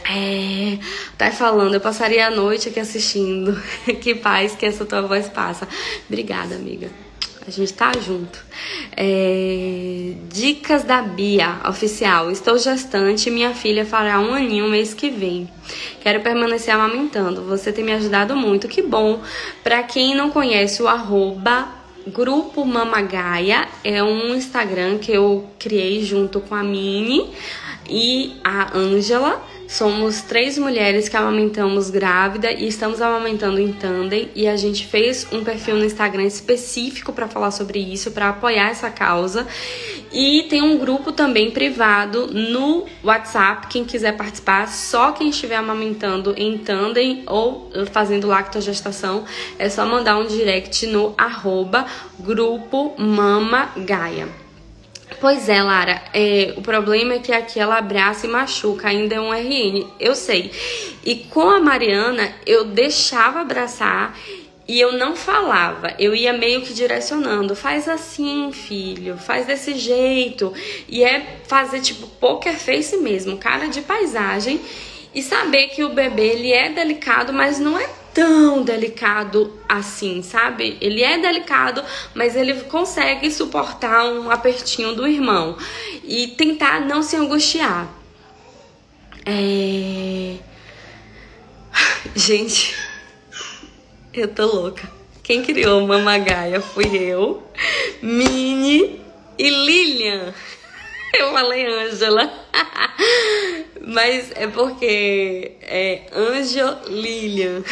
É, 0.07 0.77
tá 1.17 1.31
falando, 1.31 1.73
eu 1.73 1.81
passaria 1.81 2.27
a 2.27 2.31
noite 2.31 2.69
aqui 2.69 2.79
assistindo. 2.79 3.61
que 4.01 4.15
paz 4.15 4.55
que 4.55 4.65
essa 4.65 4.85
tua 4.85 5.01
voz 5.01 5.29
passa. 5.29 5.67
Obrigada, 6.07 6.55
amiga. 6.55 7.04
A 7.47 7.51
gente 7.51 7.73
tá 7.73 7.91
junto. 7.99 8.43
É, 8.97 10.13
dicas 10.31 10.83
da 10.83 11.01
Bia, 11.01 11.59
oficial. 11.69 12.31
Estou 12.31 12.57
gestante 12.57 13.29
minha 13.29 13.53
filha 13.53 13.85
fará 13.85 14.19
um 14.19 14.33
aninho 14.33 14.67
mês 14.67 14.95
que 14.95 15.09
vem. 15.09 15.47
Quero 16.01 16.21
permanecer 16.21 16.73
amamentando. 16.73 17.43
Você 17.43 17.71
tem 17.71 17.83
me 17.83 17.93
ajudado 17.93 18.35
muito. 18.35 18.67
Que 18.67 18.81
bom. 18.81 19.21
Pra 19.63 19.83
quem 19.83 20.15
não 20.15 20.31
conhece 20.31 20.81
o 20.81 20.87
arroba 20.87 21.67
Grupo 22.07 22.63
Mamagaia, 22.65 23.67
é 23.83 24.03
um 24.03 24.35
Instagram 24.35 24.99
que 24.99 25.11
eu 25.11 25.49
criei 25.57 26.03
junto 26.03 26.39
com 26.39 26.53
a 26.53 26.63
Mini 26.63 27.31
e 27.89 28.39
a 28.43 28.77
Ângela. 28.77 29.41
Somos 29.67 30.21
três 30.21 30.57
mulheres 30.57 31.09
que 31.09 31.17
amamentamos 31.17 31.89
grávida 31.89 32.51
e 32.51 32.67
estamos 32.67 33.01
amamentando 33.01 33.59
em 33.59 33.73
tandem 33.73 34.29
e 34.35 34.47
a 34.47 34.55
gente 34.55 34.85
fez 34.85 35.27
um 35.31 35.43
perfil 35.43 35.75
no 35.75 35.83
Instagram 35.83 36.23
específico 36.23 37.11
para 37.11 37.27
falar 37.27 37.51
sobre 37.51 37.79
isso, 37.79 38.11
para 38.11 38.29
apoiar 38.29 38.69
essa 38.69 38.89
causa. 38.91 39.47
E 40.13 40.43
tem 40.49 40.61
um 40.61 40.77
grupo 40.77 41.11
também 41.11 41.49
privado 41.49 42.27
no 42.27 42.85
WhatsApp, 43.03 43.67
quem 43.67 43.83
quiser 43.83 44.15
participar, 44.15 44.67
só 44.67 45.11
quem 45.11 45.29
estiver 45.29 45.55
amamentando 45.55 46.33
em 46.37 46.57
tandem 46.57 47.23
ou 47.25 47.71
fazendo 47.91 48.27
lactogestação, 48.27 49.25
é 49.57 49.67
só 49.67 49.85
mandar 49.85 50.17
um 50.17 50.27
direct 50.27 50.85
no 50.85 51.13
arroba 51.17 51.85
grupo 52.19 52.93
Mama 52.97 53.71
Gaia. 53.77 54.44
Pois 55.19 55.49
é, 55.49 55.61
Lara, 55.61 56.01
é, 56.13 56.53
o 56.57 56.61
problema 56.61 57.15
é 57.15 57.19
que 57.19 57.31
aqui 57.31 57.59
ela 57.59 57.77
abraça 57.77 58.25
e 58.25 58.29
machuca, 58.29 58.87
ainda 58.87 59.15
é 59.15 59.19
um 59.19 59.33
RN, 59.33 59.87
eu 59.99 60.15
sei. 60.15 60.51
E 61.03 61.15
com 61.15 61.49
a 61.49 61.59
Mariana, 61.59 62.33
eu 62.45 62.65
deixava 62.65 63.41
abraçar 63.41 64.17
e 64.67 64.79
eu 64.79 64.93
não 64.93 65.15
falava, 65.15 65.93
eu 65.99 66.15
ia 66.15 66.33
meio 66.33 66.61
que 66.61 66.73
direcionando, 66.73 67.55
faz 67.55 67.87
assim, 67.87 68.51
filho, 68.51 69.17
faz 69.17 69.45
desse 69.45 69.75
jeito. 69.75 70.53
E 70.89 71.03
é 71.03 71.39
fazer 71.47 71.81
tipo 71.81 72.07
poker 72.07 72.57
face 72.57 72.97
mesmo, 72.97 73.37
cara 73.37 73.67
de 73.67 73.81
paisagem 73.81 74.59
e 75.15 75.21
saber 75.23 75.69
que 75.69 75.83
o 75.83 75.93
bebê 75.93 76.27
ele 76.27 76.51
é 76.51 76.69
delicado, 76.69 77.31
mas 77.31 77.57
não 77.57 77.79
é 77.79 77.87
tão 78.15 78.63
delicado 78.63 79.59
assim, 79.67 80.23
sabe? 80.23 80.77
Ele 80.79 81.03
é 81.03 81.17
delicado, 81.17 81.83
mas 82.13 82.33
ele 82.33 82.53
consegue 82.61 83.29
suportar 83.29 84.05
um 84.05 84.31
apertinho 84.31 84.95
do 84.95 85.05
irmão 85.05 85.57
e 86.01 86.29
tentar 86.29 86.79
não 86.79 87.03
se 87.03 87.17
angustiar. 87.17 87.93
É... 89.25 90.37
Gente, 92.15 92.73
eu 94.13 94.29
tô 94.29 94.45
louca. 94.45 94.89
Quem 95.21 95.43
criou 95.43 95.85
Mamagaia 95.85 96.61
fui 96.61 96.95
eu, 96.95 97.43
Mini 98.01 99.01
e 99.37 99.49
Lilian. 99.49 100.33
Eu 101.17 101.31
falei 101.31 101.65
Ângela. 101.65 102.29
Mas 103.79 104.31
é 104.35 104.47
porque 104.47 105.53
é 105.61 106.01
Anjo 106.13 106.77
Lilian. 106.89 107.63